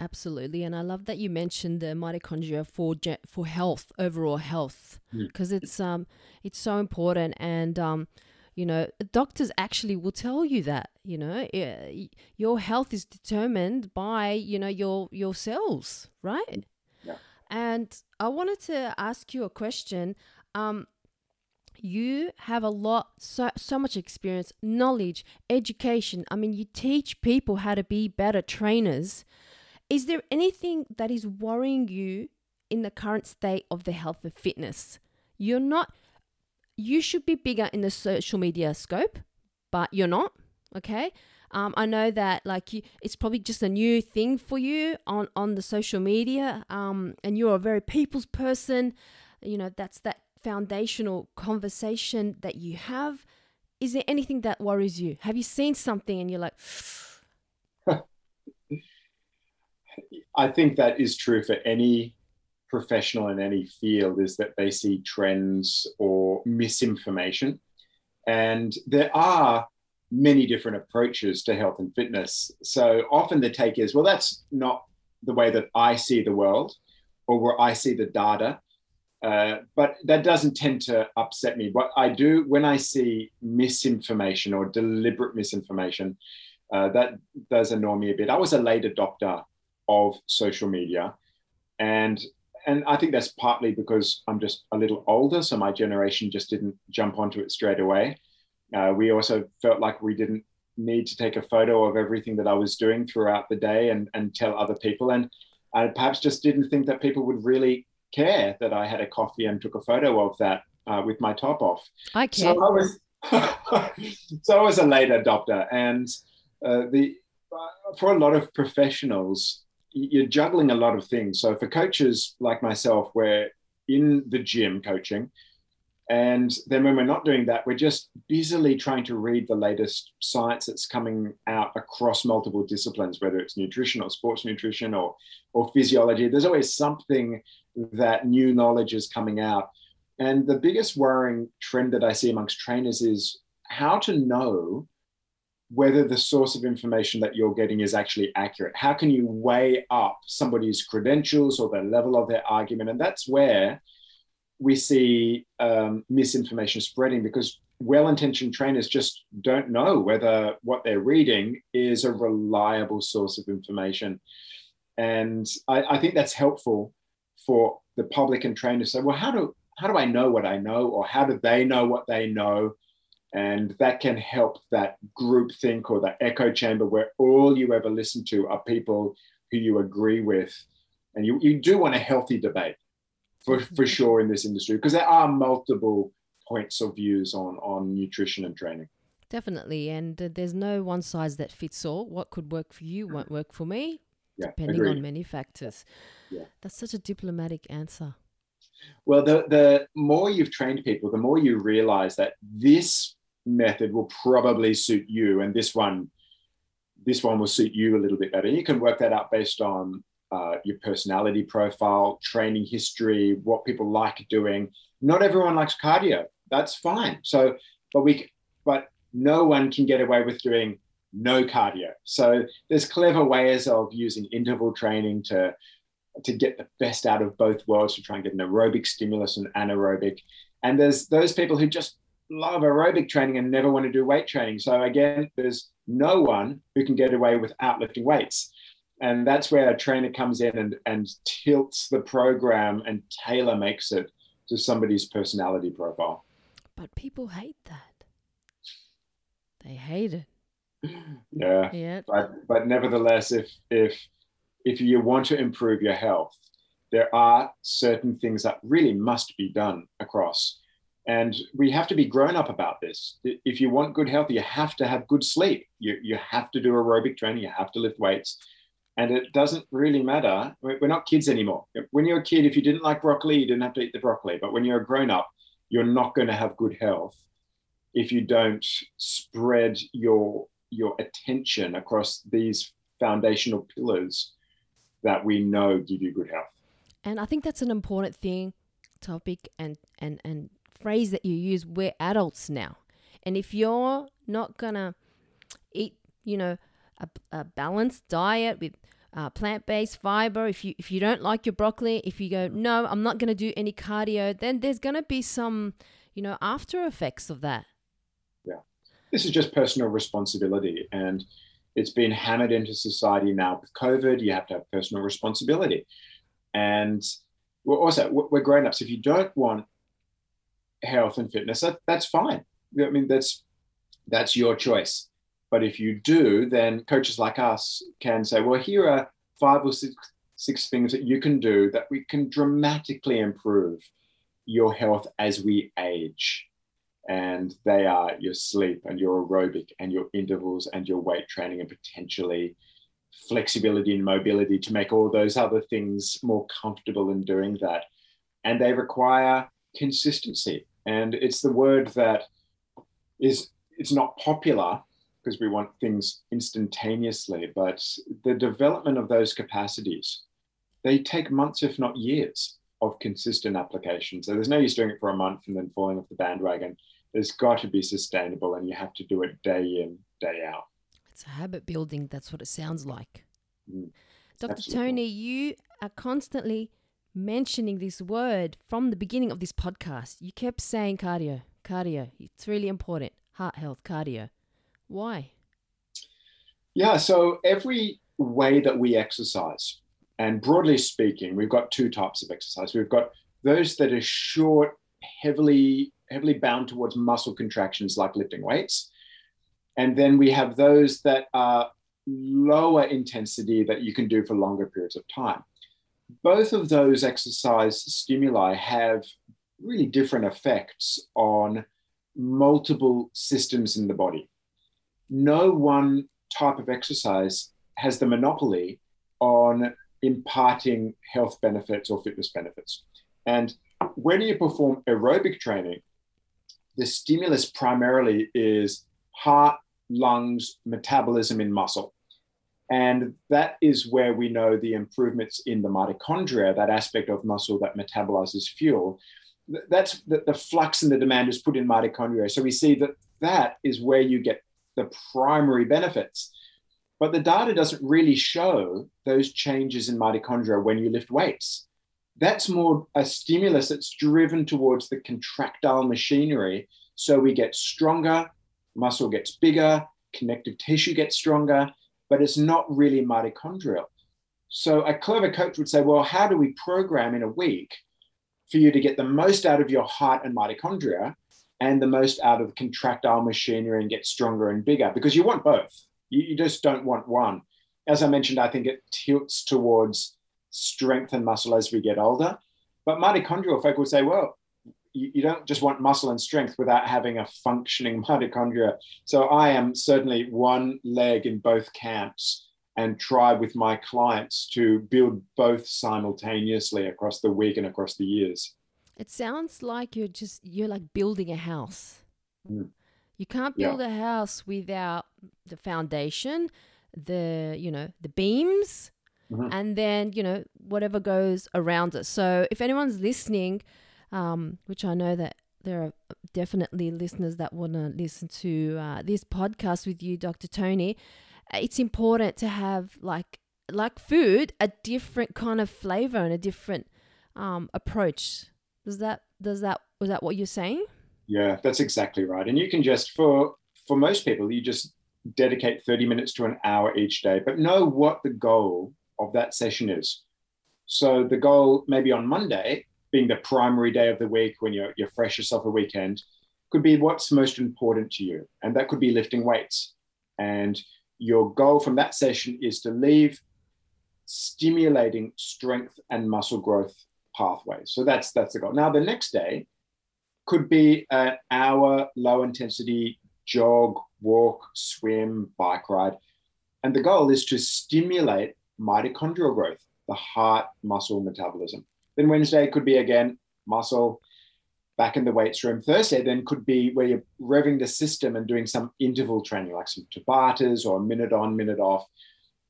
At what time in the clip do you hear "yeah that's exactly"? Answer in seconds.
531.28-532.26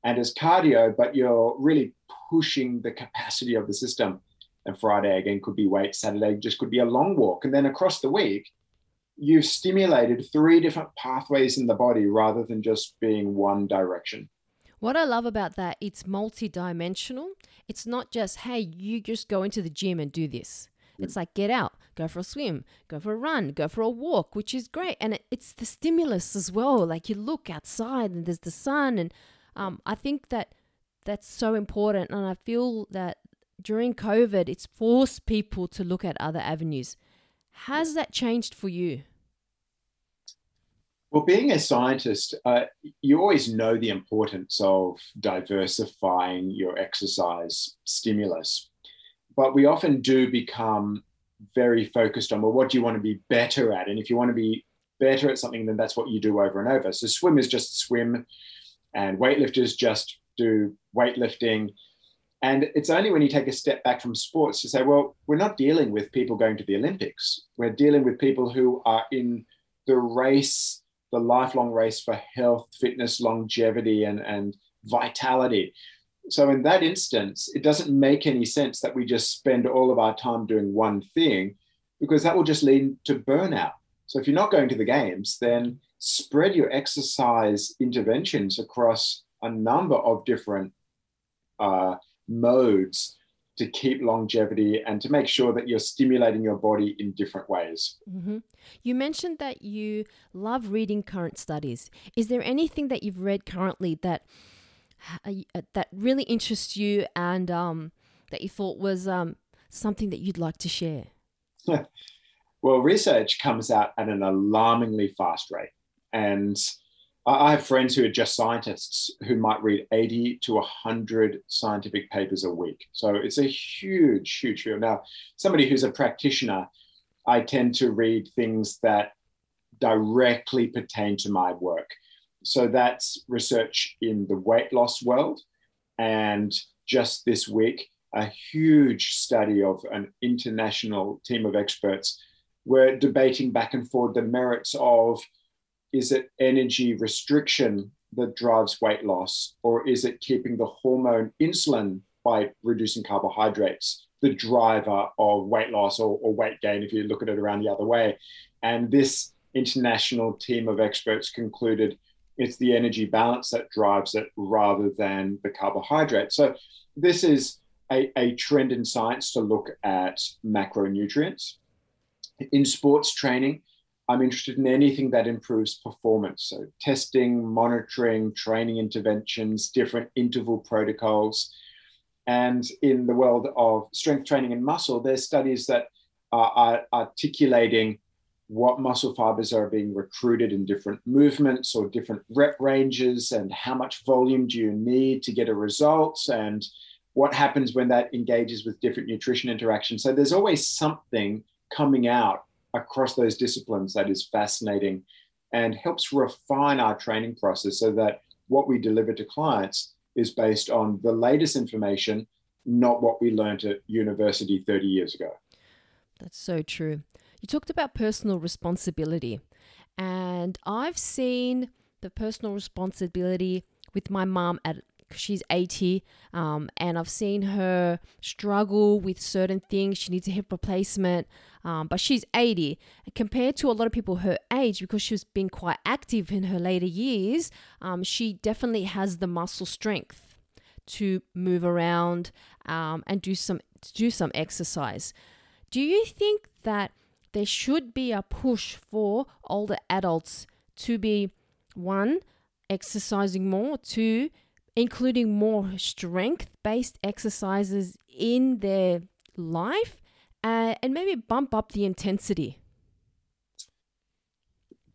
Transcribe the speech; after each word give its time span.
And 0.04 0.20
as 0.20 0.34
cardio, 0.34 0.96
but 0.96 1.16
you're 1.16 1.56
really 1.58 1.94
pushing 2.30 2.82
the 2.82 2.92
capacity 2.92 3.56
of 3.56 3.66
the 3.66 3.74
system. 3.74 4.22
And 4.66 4.80
Friday 4.80 5.18
again 5.18 5.42
could 5.44 5.56
be 5.56 5.68
weight. 5.68 5.96
Saturday 5.96 6.38
just 6.38 6.60
could 6.60 6.70
be 6.70 6.80
a 6.80 6.86
long 6.86 7.16
walk. 7.16 7.46
And 7.46 7.54
then 7.54 7.66
across 7.66 8.00
the 8.00 8.12
week, 8.12 8.48
you've 9.18 9.46
stimulated 9.46 10.26
three 10.32 10.60
different 10.60 10.96
pathways 10.96 11.58
in 11.58 11.66
the 11.66 11.74
body 11.74 12.06
rather 12.06 12.44
than 12.44 12.62
just 12.62 12.96
being 13.00 13.34
one 13.34 13.68
direction. 13.68 14.30
What 14.80 14.96
I 14.96 15.04
love 15.04 15.26
about 15.26 15.56
that, 15.56 15.78
it's 15.82 16.08
multi-dimensional. 16.08 17.32
It's 17.68 17.86
not 17.86 18.12
just, 18.12 18.38
hey, 18.40 18.60
you 18.60 19.02
just 19.02 19.28
go 19.28 19.44
into 19.44 19.62
the 19.62 19.70
gym 19.70 20.00
and 20.00 20.12
do 20.12 20.28
this. 20.28 20.70
Mm. 21.00 21.04
It's 21.04 21.16
like 21.16 21.34
get 21.34 21.50
out, 21.50 21.74
go 21.96 22.08
for 22.08 22.20
a 22.20 22.24
swim, 22.24 22.64
go 22.88 23.00
for 23.00 23.14
a 23.14 23.18
run, 23.18 23.50
go 23.50 23.68
for 23.68 23.82
a 23.82 23.90
walk, 23.90 24.36
which 24.36 24.54
is 24.54 24.68
great. 24.68 24.98
And 25.02 25.16
it, 25.16 25.26
it's 25.30 25.54
the 25.54 25.66
stimulus 25.66 26.36
as 26.36 26.52
well. 26.52 26.86
Like 26.86 27.10
you 27.10 27.16
look 27.16 27.50
outside 27.50 28.12
and 28.12 28.26
there's 28.26 28.40
the 28.40 28.52
sun. 28.52 28.98
And 28.98 29.14
um, 29.56 29.82
I 29.86 29.96
think 29.96 30.30
that 30.30 30.56
that's 31.06 31.28
so 31.28 31.56
important. 31.56 32.10
And 32.12 32.26
I 32.26 32.34
feel 32.34 32.88
that 32.92 33.18
during 33.62 33.94
COVID, 33.94 34.48
it's 34.48 34.66
forced 34.66 35.26
people 35.26 35.68
to 35.68 35.84
look 35.84 36.06
at 36.06 36.16
other 36.20 36.40
avenues. 36.40 36.96
Has 37.64 37.94
that 37.96 38.14
changed 38.14 38.56
for 38.56 38.70
you? 38.70 39.04
Well, 41.12 41.24
being 41.24 41.52
a 41.52 41.60
scientist, 41.60 42.36
uh, 42.46 42.66
you 43.02 43.20
always 43.20 43.52
know 43.52 43.78
the 43.78 43.90
importance 43.90 44.62
of 44.64 45.00
diversifying 45.20 46.52
your 46.52 46.78
exercise 46.78 47.78
stimulus. 47.84 48.70
But 49.36 49.56
we 49.56 49.66
often 49.66 50.02
do 50.02 50.30
become 50.30 51.04
very 51.56 51.86
focused 51.86 52.32
on, 52.32 52.42
well, 52.42 52.52
what 52.52 52.70
do 52.70 52.78
you 52.78 52.84
want 52.84 52.98
to 52.98 53.02
be 53.02 53.22
better 53.28 53.74
at? 53.74 53.88
And 53.88 53.98
if 53.98 54.10
you 54.10 54.18
want 54.18 54.30
to 54.30 54.36
be 54.36 54.66
better 55.00 55.32
at 55.32 55.40
something, 55.40 55.66
then 55.66 55.78
that's 55.78 55.98
what 55.98 56.10
you 56.10 56.20
do 56.20 56.42
over 56.42 56.60
and 56.60 56.72
over. 56.72 56.92
So 56.92 57.08
swimmers 57.08 57.48
just 57.48 57.80
swim, 57.80 58.28
and 58.94 59.18
weightlifters 59.18 59.76
just 59.76 60.20
do 60.38 60.76
weightlifting. 60.96 61.70
And 62.44 62.70
it's 62.76 62.90
only 62.90 63.12
when 63.12 63.22
you 63.22 63.30
take 63.30 63.48
a 63.48 63.52
step 63.52 63.84
back 63.84 64.00
from 64.02 64.14
sports 64.14 64.62
to 64.62 64.70
say, 64.70 64.84
well, 64.84 65.16
we're 65.26 65.38
not 65.38 65.58
dealing 65.58 65.92
with 65.92 66.12
people 66.12 66.36
going 66.36 66.58
to 66.58 66.64
the 66.66 66.76
Olympics. 66.76 67.42
We're 67.58 67.72
dealing 67.72 68.04
with 68.04 68.20
people 68.20 68.52
who 68.52 68.82
are 68.86 69.06
in 69.12 69.46
the 69.88 69.98
race 69.98 70.84
the 71.12 71.20
lifelong 71.20 71.72
race 71.72 72.02
for 72.02 72.20
health, 72.36 72.68
fitness, 72.80 73.20
longevity, 73.20 74.04
and, 74.04 74.20
and 74.20 74.56
vitality. 74.86 75.74
So, 76.30 76.50
in 76.50 76.62
that 76.64 76.84
instance, 76.84 77.50
it 77.56 77.64
doesn't 77.64 77.98
make 77.98 78.28
any 78.28 78.46
sense 78.46 78.82
that 78.82 78.94
we 78.94 79.06
just 79.06 79.32
spend 79.38 79.66
all 79.66 79.92
of 79.92 80.00
our 80.00 80.16
time 80.16 80.46
doing 80.46 80.74
one 80.74 81.02
thing 81.02 81.56
because 82.00 82.24
that 82.24 82.36
will 82.36 82.44
just 82.44 82.64
lead 82.64 82.96
to 83.06 83.16
burnout. 83.16 83.74
So, 84.06 84.20
if 84.20 84.28
you're 84.28 84.36
not 84.36 84.52
going 84.52 84.70
to 84.70 84.78
the 84.78 84.86
games, 84.86 85.38
then 85.42 85.80
spread 85.98 86.56
your 86.56 86.72
exercise 86.72 87.74
interventions 87.80 88.60
across 88.60 89.24
a 89.42 89.50
number 89.50 89.96
of 89.96 90.26
different 90.26 90.72
uh, 91.60 91.96
modes 92.28 93.18
to 93.60 93.68
keep 93.68 94.02
longevity 94.02 94.82
and 94.88 95.02
to 95.02 95.12
make 95.12 95.28
sure 95.28 95.52
that 95.52 95.68
you're 95.68 95.80
stimulating 95.80 96.42
your 96.42 96.56
body 96.56 96.96
in 96.98 97.12
different 97.12 97.50
ways. 97.50 97.98
Mm-hmm. 98.10 98.38
You 98.84 98.96
mentioned 98.96 99.38
that 99.40 99.62
you 99.62 100.06
love 100.34 100.72
reading 100.72 101.04
current 101.04 101.38
studies. 101.38 101.92
Is 102.16 102.30
there 102.30 102.42
anything 102.42 102.88
that 102.88 103.04
you've 103.04 103.20
read 103.20 103.46
currently 103.46 104.00
that 104.02 104.24
uh, 105.26 105.32
uh, 105.54 105.62
that 105.74 105.90
really 105.92 106.24
interests 106.24 106.78
you 106.78 107.06
and 107.18 107.52
um, 107.52 107.92
that 108.32 108.42
you 108.42 108.48
thought 108.48 108.80
was 108.80 109.10
um, 109.10 109.36
something 109.70 110.10
that 110.10 110.20
you'd 110.20 110.38
like 110.38 110.58
to 110.58 110.70
share? 110.70 111.08
well, 112.62 112.80
research 112.80 113.40
comes 113.40 113.70
out 113.70 113.92
at 113.98 114.08
an 114.08 114.24
alarmingly 114.24 115.14
fast 115.18 115.52
rate, 115.52 115.72
and 116.14 116.58
I 117.30 117.52
have 117.52 117.66
friends 117.66 117.96
who 117.96 118.04
are 118.06 118.12
just 118.12 118.36
scientists 118.36 119.12
who 119.28 119.36
might 119.36 119.62
read 119.62 119.86
80 119.92 120.40
to 120.44 120.56
100 120.56 121.44
scientific 121.48 122.10
papers 122.10 122.44
a 122.44 122.50
week. 122.50 122.88
So 122.92 123.14
it's 123.14 123.38
a 123.38 123.44
huge, 123.44 124.40
huge 124.40 124.64
field. 124.64 124.82
Now, 124.82 125.04
somebody 125.36 125.70
who's 125.70 125.84
a 125.84 125.92
practitioner, 125.92 126.68
I 127.28 127.42
tend 127.42 127.76
to 127.76 127.92
read 127.92 128.30
things 128.36 128.80
that 128.82 129.12
directly 129.80 130.68
pertain 130.68 131.18
to 131.18 131.30
my 131.30 131.54
work. 131.54 131.90
So 132.44 132.68
that's 132.68 133.24
research 133.28 133.96
in 134.02 134.26
the 134.28 134.38
weight 134.38 134.74
loss 134.74 135.04
world. 135.04 135.40
And 136.00 136.52
just 136.88 137.26
this 137.26 137.48
week, 137.48 137.90
a 138.16 138.26
huge 138.26 139.14
study 139.14 139.62
of 139.62 139.86
an 139.92 140.12
international 140.24 141.22
team 141.24 141.46
of 141.46 141.56
experts 141.56 142.20
were 142.66 142.96
debating 142.96 143.52
back 143.52 143.76
and 143.76 143.88
forth 143.88 144.16
the 144.16 144.24
merits 144.24 144.76
of 144.80 145.22
is 145.94 146.12
it 146.12 146.32
energy 146.40 146.96
restriction 146.96 147.92
that 148.14 148.36
drives 148.36 148.82
weight 148.82 149.06
loss, 149.06 149.56
or 149.64 149.88
is 149.88 150.06
it 150.06 150.20
keeping 150.20 150.58
the 150.58 150.66
hormone 150.66 151.32
insulin 151.42 152.02
by 152.24 152.50
reducing 152.64 153.04
carbohydrates 153.04 154.08
the 154.22 154.34
driver 154.34 155.08
of 155.18 155.48
weight 155.48 155.70
loss 155.70 156.00
or, 156.00 156.20
or 156.22 156.34
weight 156.34 156.60
gain 156.62 156.84
if 156.84 156.92
you 156.92 157.04
look 157.04 157.22
at 157.22 157.30
it 157.30 157.40
around 157.40 157.62
the 157.62 157.72
other 157.72 157.86
way? 157.86 158.18
And 158.64 158.92
this 158.92 159.34
international 159.54 160.34
team 160.34 160.68
of 160.68 160.80
experts 160.80 161.32
concluded 161.32 161.98
it's 162.38 162.58
the 162.58 162.76
energy 162.76 163.06
balance 163.06 163.50
that 163.50 163.70
drives 163.70 164.16
it 164.16 164.30
rather 164.38 164.90
than 164.98 165.40
the 165.44 165.50
carbohydrate. 165.50 166.32
So, 166.32 166.56
this 166.96 167.24
is 167.24 167.60
a, 167.92 168.12
a 168.18 168.36
trend 168.36 168.72
in 168.72 168.86
science 168.86 169.34
to 169.34 169.42
look 169.42 169.70
at 169.84 170.20
macronutrients. 170.46 171.56
In 172.52 172.64
sports 172.66 173.14
training, 173.14 173.62
I'm 174.10 174.24
interested 174.24 174.58
in 174.58 174.66
anything 174.66 175.12
that 175.12 175.28
improves 175.28 175.76
performance. 175.76 176.48
So, 176.50 176.66
testing, 176.82 177.48
monitoring, 177.48 178.34
training 178.34 178.78
interventions, 178.78 179.70
different 179.70 180.10
interval 180.16 180.58
protocols. 180.58 181.54
And 182.26 182.68
in 182.82 183.06
the 183.06 183.14
world 183.14 183.48
of 183.56 183.88
strength 183.94 184.26
training 184.26 184.52
and 184.52 184.66
muscle, 184.66 185.00
there's 185.00 185.26
studies 185.26 185.68
that 185.68 185.86
are, 186.32 186.82
articulating 186.92 188.00
what 188.48 188.80
muscle 188.80 189.14
fibers 189.14 189.54
are 189.54 189.70
being 189.70 189.94
recruited 189.94 190.52
in 190.52 190.66
different 190.66 191.00
movements 191.06 191.76
or 191.76 191.88
different 191.88 192.24
rep 192.32 192.56
ranges, 192.60 193.32
and 193.32 193.54
how 193.54 193.76
much 193.76 194.04
volume 194.06 194.48
do 194.48 194.58
you 194.58 194.72
need 194.72 195.22
to 195.22 195.32
get 195.32 195.50
a 195.50 195.54
result, 195.54 196.20
and 196.34 196.66
what 197.14 197.34
happens 197.36 197.76
when 197.76 197.90
that 197.90 198.12
engages 198.12 198.66
with 198.66 198.80
different 198.80 199.08
nutrition 199.08 199.52
interactions. 199.52 200.02
So, 200.02 200.14
there's 200.14 200.34
always 200.34 200.66
something 200.66 201.44
coming 201.72 202.08
out 202.08 202.46
across 202.74 203.16
those 203.16 203.38
disciplines 203.38 203.94
that 203.94 204.10
is 204.10 204.30
fascinating 204.32 205.04
and 205.54 205.76
helps 205.76 206.14
refine 206.14 206.80
our 206.80 206.98
training 206.98 207.36
process 207.36 207.80
so 207.80 207.92
that 207.92 208.22
what 208.48 208.68
we 208.68 208.78
deliver 208.78 209.14
to 209.14 209.26
clients 209.26 209.94
is 210.16 210.32
based 210.32 210.70
on 210.70 211.00
the 211.04 211.12
latest 211.12 211.56
information, 211.56 212.28
not 212.66 213.02
what 213.02 213.22
we 213.22 213.32
learned 213.32 213.64
at 213.64 213.80
university 213.88 214.64
30 214.68 214.88
years 214.88 215.16
ago. 215.16 215.32
That's 216.20 216.38
so 216.38 216.62
true. 216.62 217.02
You 217.42 217.48
talked 217.48 217.70
about 217.70 217.94
personal 217.94 218.40
responsibility, 218.40 219.40
and 219.98 220.58
I've 220.66 220.98
seen 220.98 221.70
the 222.02 222.10
personal 222.10 222.54
responsibility 222.54 223.64
with 223.94 224.10
my 224.10 224.26
mom 224.26 224.60
at 224.66 224.78
she's 225.16 225.44
80 225.50 226.04
um, 226.34 226.70
and 226.78 226.98
I've 226.98 227.10
seen 227.10 227.44
her 227.44 228.00
struggle 228.22 229.00
with 229.00 229.20
certain 229.20 229.60
things. 229.60 229.98
She 229.98 230.12
needs 230.12 230.28
a 230.28 230.32
hip 230.32 230.52
replacement, 230.52 231.28
um, 231.64 231.88
but 231.88 232.00
she's 232.00 232.26
80. 232.34 232.78
Compared 233.16 233.56
to 233.58 233.70
a 233.70 233.74
lot 233.74 233.86
of 233.86 233.92
people 233.92 234.18
her 234.18 234.38
age, 234.52 234.80
because 234.80 235.02
she's 235.02 235.24
been 235.24 235.50
quite 235.50 235.78
active 235.86 236.32
in 236.32 236.44
her 236.44 236.60
later 236.60 236.86
years, 236.86 237.52
um, 237.82 238.04
she 238.04 238.34
definitely 238.34 238.84
has 238.84 239.18
the 239.18 239.28
muscle 239.28 239.66
strength 239.66 240.36
to 240.86 241.22
move 241.34 241.64
around 241.64 242.32
um, 242.66 243.04
and 243.08 243.22
do 243.22 243.36
some 243.36 243.60
do 243.94 244.10
some 244.10 244.32
exercise. 244.34 245.14
Do 245.72 245.80
you 245.80 246.04
think 246.06 246.50
that 246.64 246.92
there 247.32 247.46
should 247.46 247.94
be 247.94 248.12
a 248.12 248.24
push 248.24 248.76
for 248.76 249.28
older 249.44 249.78
adults 249.90 250.48
to 250.78 250.98
be 250.98 251.32
one, 251.76 252.20
exercising 252.70 253.50
more, 253.50 253.78
two, 253.78 254.30
including 254.80 255.38
more 255.38 255.78
strength 255.78 256.50
based 256.64 256.98
exercises 257.04 257.98
in 258.08 258.60
their 258.60 259.02
life, 259.36 259.98
uh, 260.42 260.74
and 260.82 260.94
maybe 260.94 261.16
bump 261.16 261.54
up 261.54 261.74
the 261.74 261.84
intensity? 261.84 262.60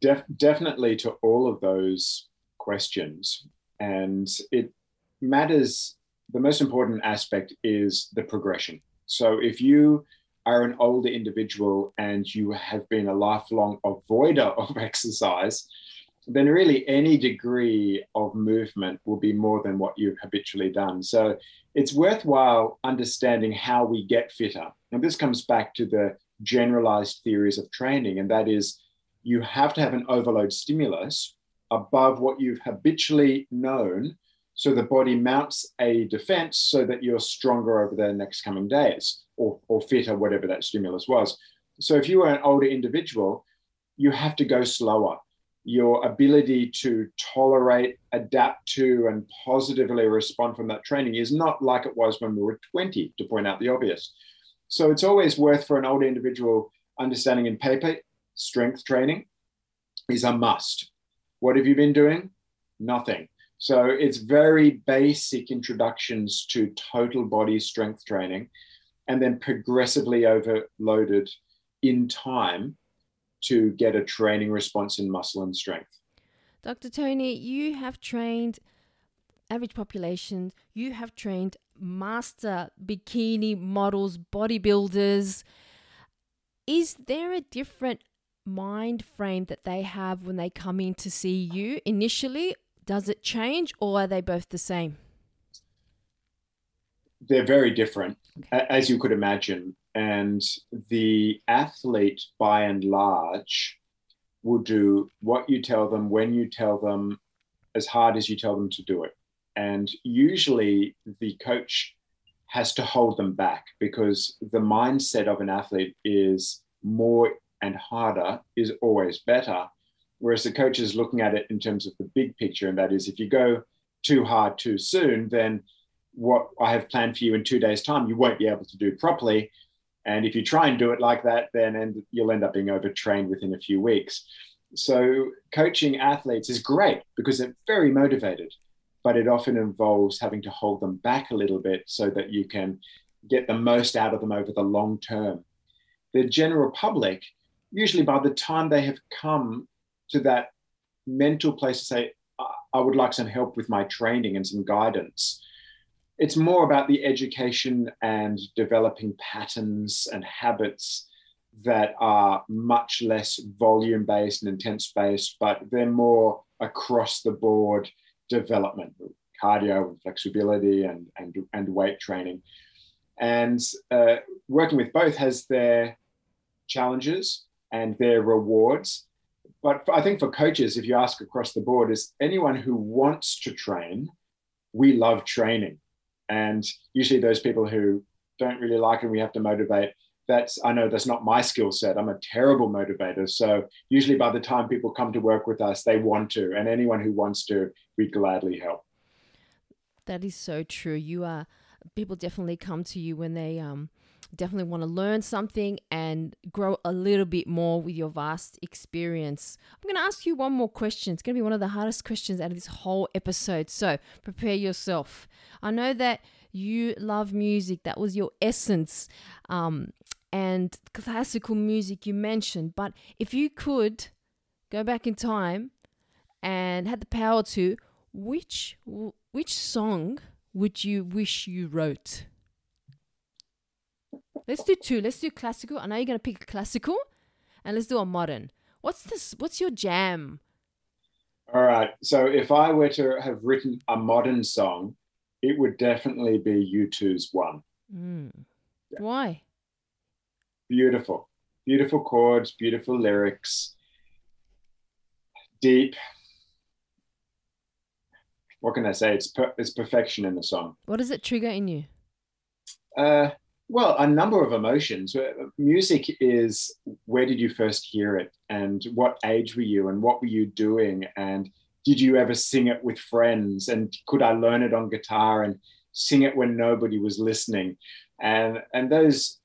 Def- 0.01 0.25
definitely 0.37 0.97
to 0.97 1.11
all 1.23 1.47
of 1.47 1.61
those 1.61 2.29
questions. 2.59 3.47
And 3.79 4.27
it 4.51 4.73
matters, 5.21 5.97
the 6.33 6.41
most 6.41 6.63
important 6.63 7.03
aspect 7.05 7.53
is 7.63 8.09
the 8.15 8.23
progression. 8.23 8.81
So 9.05 9.39
if 9.43 9.61
you 9.61 10.07
are 10.47 10.63
an 10.63 10.77
older 10.79 11.11
individual 11.11 11.93
and 11.99 12.27
you 12.35 12.53
have 12.53 12.89
been 12.89 13.09
a 13.09 13.15
lifelong 13.15 13.81
avoider 13.85 14.57
of 14.57 14.77
exercise, 14.89 15.69
then 16.27 16.47
really 16.47 16.87
any 16.89 17.19
degree 17.19 18.05
of 18.15 18.35
movement 18.35 19.01
will 19.05 19.19
be 19.19 19.33
more 19.33 19.63
than 19.63 19.79
what 19.79 19.95
you've 19.97 20.19
habitually 20.23 20.71
done. 20.71 21.03
So 21.03 21.37
it's 21.75 21.93
worthwhile 21.93 22.79
understanding 22.85 23.53
how 23.53 23.85
we 23.85 24.07
get 24.07 24.33
fitter. 24.33 24.69
And 24.93 25.03
this 25.03 25.17
comes 25.17 25.45
back 25.45 25.75
to 25.75 25.87
the 25.87 26.17
generalized 26.43 27.21
theories 27.25 27.59
of 27.59 27.71
training, 27.71 28.19
and 28.19 28.31
that 28.31 28.49
is 28.49 28.81
you 29.23 29.41
have 29.41 29.75
to 29.75 29.81
have 29.81 29.95
an 29.95 30.07
overload 30.09 30.53
stimulus 30.53 31.35
above 31.71 32.21
what 32.21 32.41
you've 32.41 32.61
habitually 32.61 33.47
known. 33.51 34.17
So 34.55 34.75
the 34.75 34.85
body 34.85 35.17
mounts 35.17 35.73
a 35.81 36.05
defense 36.05 36.59
so 36.59 36.85
that 36.87 37.03
you're 37.03 37.19
stronger 37.19 37.85
over 37.85 37.97
the 37.97 38.13
next 38.13 38.43
coming 38.43 38.69
days 38.69 39.23
or, 39.37 39.59
or 39.67 39.81
fitter, 39.81 40.17
whatever 40.17 40.47
that 40.47 40.63
stimulus 40.63 41.07
was. 41.09 41.37
So 41.81 41.97
if 41.97 42.09
you 42.09 42.23
are 42.23 42.33
an 42.33 42.43
older 42.45 42.67
individual, 42.67 43.45
you 43.97 44.11
have 44.13 44.37
to 44.37 44.45
go 44.45 44.63
slower 44.63 45.19
your 45.65 46.07
ability 46.07 46.71
to 46.71 47.09
tolerate, 47.19 47.97
adapt 48.13 48.67
to, 48.75 49.07
and 49.09 49.27
positively 49.45 50.07
respond 50.07 50.57
from 50.57 50.69
that 50.69 50.85
training 50.85 51.15
is 51.15 51.33
not 51.33 51.63
like 51.63 51.87
it 51.87 51.97
was 51.97 52.21
when 52.21 52.37
we 52.37 52.43
were 52.43 52.61
20, 52.71 53.15
to 53.17 53.25
point 53.25 53.47
out 53.47 53.59
the 53.61 53.69
obvious. 53.69 54.13
So 54.69 54.91
it's 54.91 55.05
always 55.05 55.39
worth 55.39 55.67
for 55.67 55.79
an 55.79 55.87
older 55.87 56.07
individual 56.07 56.71
understanding 57.01 57.47
in 57.47 57.57
paper 57.57 57.97
strength 58.35 58.85
training 58.85 59.25
is 60.11 60.25
a 60.25 60.33
must. 60.37 60.91
What 61.41 61.57
have 61.57 61.67
you 61.67 61.75
been 61.75 61.93
doing? 61.93 62.31
Nothing. 62.79 63.29
So 63.59 63.87
it's 63.87 64.19
very 64.19 64.83
basic 64.87 65.51
introductions 65.51 66.47
to 66.51 66.75
total 66.93 67.25
body 67.25 67.59
strength 67.59 68.05
training 68.05 68.51
and 69.09 69.23
then 69.23 69.39
progressively 69.39 70.27
overloaded 70.27 71.31
in 71.83 72.09
time 72.09 72.77
to 73.47 73.71
get 73.73 73.95
a 73.95 74.05
training 74.05 74.51
response 74.51 74.99
in 74.99 75.11
muscle 75.11 75.43
and 75.43 75.57
strength. 75.57 75.99
Dr. 76.63 76.89
Tony, 76.89 77.35
you 77.35 77.75
have 77.75 78.01
trained 78.01 78.59
average 79.51 79.75
population, 79.75 80.53
you 80.73 80.93
have 80.93 81.15
trained 81.15 81.57
master 81.79 82.71
bikini 82.85 83.59
models, 83.59 84.19
bodybuilders. 84.19 85.45
Is 86.67 86.97
there 87.07 87.33
a 87.33 87.41
different 87.41 88.03
mind 88.47 89.05
frame 89.05 89.45
that 89.47 89.65
they 89.65 89.83
have 89.83 90.27
when 90.27 90.37
they 90.37 90.51
come 90.51 90.81
in 90.81 90.95
to 90.95 91.11
see 91.11 91.37
you 91.37 91.81
initially? 91.85 92.57
Does 92.87 93.09
it 93.09 93.23
change 93.23 93.73
or 93.81 94.01
are 94.01 94.07
they 94.07 94.21
both 94.21 94.49
the 94.49 94.59
same? 94.59 94.97
They're 97.27 97.47
very 97.47 97.71
different, 97.71 98.19
okay. 98.39 98.67
as 98.69 98.91
you 98.91 98.99
could 98.99 99.13
imagine. 99.13 99.77
And 99.95 100.43
the 100.91 101.41
athlete, 101.47 102.23
by 102.39 102.63
and 102.63 102.83
large, 102.83 103.79
will 104.43 104.59
do 104.59 105.09
what 105.21 105.49
you 105.49 105.63
tell 105.63 105.89
them, 105.89 106.11
when 106.11 106.35
you 106.35 106.49
tell 106.49 106.79
them, 106.79 107.19
as 107.75 107.87
hard 107.87 108.17
as 108.17 108.29
you 108.29 108.37
tell 108.37 108.57
them 108.57 108.71
to 108.71 108.83
do 108.83 109.05
it. 109.05 109.17
And 109.57 109.91
usually 110.03 110.97
the 111.21 111.37
coach 111.45 111.95
has 112.47 112.73
to 112.75 112.85
hold 112.85 113.17
them 113.17 113.33
back 113.35 113.65
because 113.81 114.37
the 114.41 114.59
mindset 114.59 115.27
of 115.27 115.41
an 115.41 115.49
athlete 115.49 115.97
is 116.05 116.63
more 116.83 117.33
and 117.63 117.75
harder 117.77 118.41
is 118.57 118.73
always 118.83 119.21
better. 119.21 119.65
Whereas 120.19 120.45
the 120.45 120.53
coach 120.53 120.79
is 120.79 120.95
looking 120.95 121.21
at 121.21 121.35
it 121.35 121.47
in 121.51 121.59
terms 121.59 121.87
of 121.87 121.95
the 121.99 122.11
big 122.15 122.37
picture, 122.37 122.69
and 122.69 122.79
that 122.79 122.93
is 122.93 123.09
if 123.09 123.19
you 123.19 123.29
go 123.29 123.63
too 124.03 124.25
hard 124.25 124.59
too 124.59 124.79
soon, 124.79 125.29
then 125.29 125.63
what 126.13 126.49
I 126.61 126.73
have 126.73 126.89
planned 126.89 127.17
for 127.19 127.25
you 127.25 127.35
in 127.35 127.43
two 127.43 127.59
days' 127.59 127.83
time, 127.83 128.09
you 128.09 128.17
won't 128.17 128.39
be 128.39 128.47
able 128.47 128.65
to 128.65 128.77
do 128.77 128.93
properly. 128.93 129.51
And 130.07 130.27
if 130.27 130.35
you 130.35 130.45
try 130.45 130.69
and 130.69 130.79
do 130.79 130.93
it 130.93 131.01
like 131.01 131.23
that, 131.23 131.49
then 131.55 131.77
and 131.77 132.03
you'll 132.11 132.33
end 132.33 132.45
up 132.45 132.53
being 132.53 132.71
overtrained 132.71 133.31
within 133.31 133.55
a 133.55 133.59
few 133.59 133.81
weeks. 133.81 134.25
So 134.75 135.31
coaching 135.53 135.99
athletes 135.99 136.51
is 136.51 136.59
great 136.59 137.03
because 137.17 137.39
they're 137.39 137.57
very 137.67 137.91
motivated, 137.91 138.53
but 139.03 139.17
it 139.17 139.29
often 139.29 139.57
involves 139.57 140.21
having 140.21 140.43
to 140.43 140.51
hold 140.51 140.81
them 140.81 140.97
back 140.97 141.31
a 141.31 141.37
little 141.37 141.59
bit 141.59 141.85
so 141.87 142.11
that 142.11 142.31
you 142.31 142.47
can 142.47 142.81
get 143.29 143.47
the 143.47 143.55
most 143.55 143.97
out 143.97 144.15
of 144.15 144.21
them 144.21 144.33
over 144.33 144.53
the 144.53 144.63
long 144.63 144.99
term. 144.99 145.45
The 146.13 146.29
general 146.29 146.71
public, 146.73 147.23
usually 147.73 148.03
by 148.03 148.21
the 148.21 148.31
time 148.31 148.69
they 148.69 148.83
have 148.83 148.99
come 149.21 149.69
to 150.11 150.21
that 150.21 150.49
mental 151.07 151.53
place 151.53 151.79
to 151.81 151.85
say, 151.85 152.13
I 152.75 152.81
would 152.81 152.97
like 152.97 153.13
some 153.13 153.29
help 153.29 153.57
with 153.57 153.69
my 153.69 153.85
training 153.85 154.37
and 154.37 154.47
some 154.47 154.65
guidance, 154.65 155.41
it's 156.19 156.37
more 156.37 156.65
about 156.65 156.87
the 156.87 157.05
education 157.05 157.91
and 158.03 158.39
developing 158.55 159.15
patterns 159.19 160.07
and 160.13 160.25
habits 160.25 161.09
that 161.65 161.95
are 162.01 162.45
much 162.49 163.03
less 163.03 163.41
volume 163.59 164.05
based 164.05 164.43
and 164.43 164.53
intense 164.53 164.93
based, 164.95 165.37
but 165.41 165.61
they're 165.71 165.91
more 165.91 166.43
across 166.61 167.23
the 167.23 167.33
board 167.33 167.89
development, 168.29 168.95
cardio 169.43 169.89
and 169.89 170.03
flexibility 170.03 170.85
and, 170.85 171.07
and, 171.19 171.35
and 171.53 171.69
weight 171.69 172.01
training. 172.01 172.43
And 173.19 173.61
uh, 173.91 174.17
working 174.49 174.79
with 174.79 174.93
both 174.93 175.17
has 175.17 175.47
their 175.47 175.99
challenges 176.67 177.45
and 177.73 177.97
their 177.99 178.23
rewards. 178.23 179.07
But 179.63 179.89
I 179.93 180.01
think 180.03 180.21
for 180.21 180.31
coaches, 180.31 180.77
if 180.77 180.85
you 180.85 180.97
ask 180.97 181.21
across 181.21 181.53
the 181.53 181.61
board, 181.61 181.91
is 181.91 182.13
anyone 182.21 182.57
who 182.57 182.75
wants 182.75 183.41
to 183.41 183.53
train, 183.53 184.09
we 184.73 184.95
love 184.95 185.25
training 185.25 185.79
and 186.29 186.65
usually 186.93 187.21
those 187.21 187.41
people 187.41 187.69
who 187.69 188.03
don't 188.39 188.61
really 188.61 188.79
like 188.79 189.03
it, 189.03 189.09
we 189.09 189.21
have 189.21 189.33
to 189.33 189.41
motivate. 189.41 189.91
That's 190.27 190.59
I 190.65 190.73
know 190.73 190.89
that's 190.89 191.07
not 191.07 191.25
my 191.25 191.43
skill 191.43 191.71
set. 191.71 191.99
I'm 191.99 192.09
a 192.09 192.19
terrible 192.23 192.71
motivator. 192.71 193.29
So 193.29 193.65
usually 193.91 194.17
by 194.17 194.33
the 194.33 194.41
time 194.41 194.69
people 194.69 194.91
come 194.91 195.13
to 195.13 195.21
work 195.21 195.47
with 195.47 195.61
us, 195.61 195.83
they 195.83 195.99
want 195.99 196.31
to. 196.31 196.55
And 196.57 196.67
anyone 196.67 197.03
who 197.03 197.13
wants 197.13 197.45
to, 197.47 197.71
we 197.99 198.11
gladly 198.11 198.59
help. 198.59 198.85
That 200.07 200.25
is 200.25 200.35
so 200.35 200.63
true. 200.63 200.95
You 200.95 201.25
are 201.25 201.47
people 201.95 202.17
definitely 202.17 202.57
come 202.57 202.85
to 202.85 202.99
you 202.99 203.17
when 203.17 203.35
they 203.35 203.59
um 203.59 203.91
definitely 204.37 204.71
want 204.71 204.83
to 204.83 204.89
learn 204.89 205.23
something 205.23 205.79
and 205.91 206.35
grow 206.53 206.77
a 206.85 206.93
little 206.93 207.25
bit 207.25 207.47
more 207.47 207.81
with 207.81 207.95
your 207.95 208.09
vast 208.09 208.59
experience. 208.63 209.57
I'm 209.73 209.89
going 209.89 209.97
to 209.97 210.07
ask 210.07 210.27
you 210.27 210.35
one 210.35 210.53
more 210.53 210.69
question. 210.69 211.13
It's 211.13 211.23
going 211.23 211.35
to 211.35 211.39
be 211.39 211.43
one 211.43 211.53
of 211.53 211.61
the 211.61 211.69
hardest 211.69 212.05
questions 212.05 212.41
out 212.41 212.51
of 212.51 212.57
this 212.57 212.67
whole 212.67 213.09
episode. 213.15 213.71
So 213.71 213.99
prepare 214.23 214.55
yourself. 214.55 215.29
I 215.63 215.71
know 215.71 215.95
that 215.95 216.21
you 216.53 216.95
love 216.99 217.33
music, 217.33 217.83
that 217.83 217.99
was 217.99 218.17
your 218.17 218.31
essence. 218.41 219.09
Um, 219.49 219.93
and 220.33 220.77
classical 220.93 221.55
music 221.55 222.07
you 222.07 222.15
mentioned, 222.15 222.75
but 222.75 222.93
if 223.21 223.33
you 223.33 223.49
could 223.49 224.09
go 224.71 224.83
back 224.83 225.07
in 225.07 225.15
time 225.15 225.71
and 226.43 226.89
had 226.89 227.01
the 227.01 227.07
power 227.07 227.45
to, 227.45 227.77
which 228.13 228.77
which 228.85 229.57
song 229.57 230.19
would 230.53 230.83
you 230.83 231.05
wish 231.05 231.47
you 231.47 231.69
wrote? 231.69 232.25
Let's 234.47 234.65
do 234.65 234.75
two. 234.75 235.01
Let's 235.01 235.21
do 235.21 235.31
classical. 235.31 235.79
I 235.79 235.87
know 235.87 235.97
you're 235.97 236.05
gonna 236.07 236.19
pick 236.19 236.43
a 236.43 236.47
classical, 236.47 236.97
and 237.65 237.75
let's 237.75 237.87
do 237.87 237.99
a 237.99 238.05
modern. 238.05 238.51
What's 238.81 239.03
this? 239.03 239.35
What's 239.39 239.61
your 239.61 239.71
jam? 239.71 240.41
All 241.53 241.63
right. 241.63 241.91
So 242.03 242.27
if 242.27 242.51
I 242.51 242.73
were 242.73 242.89
to 242.91 243.21
have 243.21 243.39
written 243.43 243.81
a 243.89 243.97
modern 243.97 244.43
song, 244.45 244.97
it 245.43 245.59
would 245.59 245.79
definitely 245.79 246.39
be 246.39 246.73
U2's 246.75 247.31
one. 247.33 247.63
Mm. 247.95 248.31
Yeah. 248.91 248.99
Why? 249.01 249.43
Beautiful, 250.69 251.29
beautiful 251.67 252.01
chords, 252.03 252.53
beautiful 252.53 252.99
lyrics, 252.99 253.75
deep. 255.61 255.95
What 258.61 258.75
can 258.75 258.87
I 258.87 258.93
say? 258.93 259.15
It's 259.15 259.29
per- 259.29 259.55
it's 259.59 259.71
perfection 259.71 260.25
in 260.25 260.35
the 260.35 260.43
song. 260.43 260.77
What 260.87 260.97
does 260.97 261.11
it 261.11 261.23
trigger 261.23 261.49
in 261.49 261.69
you? 261.69 261.85
Uh, 262.97 263.31
well, 263.75 263.97
a 263.99 264.07
number 264.07 264.45
of 264.45 264.53
emotions. 264.53 265.17
Uh, 265.17 265.33
music 265.59 266.05
is 266.21 266.77
where 267.07 267.27
did 267.27 267.41
you 267.41 267.49
first 267.49 267.85
hear 267.91 268.17
it, 268.17 268.31
and 268.49 268.87
what 268.95 269.19
age 269.25 269.57
were 269.57 269.63
you, 269.63 269.89
and 269.89 270.01
what 270.01 270.21
were 270.21 270.29
you 270.29 270.47
doing, 270.47 271.05
and 271.17 271.51
did 271.85 272.01
you 272.01 272.15
ever 272.15 272.35
sing 272.35 272.69
it 272.69 272.85
with 272.85 273.01
friends, 273.01 273.67
and 273.67 273.93
could 274.07 274.23
I 274.23 274.31
learn 274.31 274.63
it 274.63 274.73
on 274.73 274.91
guitar 274.91 275.43
and 275.43 275.59
sing 275.91 276.23
it 276.23 276.37
when 276.37 276.57
nobody 276.57 277.01
was 277.01 277.19
listening, 277.19 277.77
and 278.21 278.63
and 278.73 278.93
those 278.93 279.41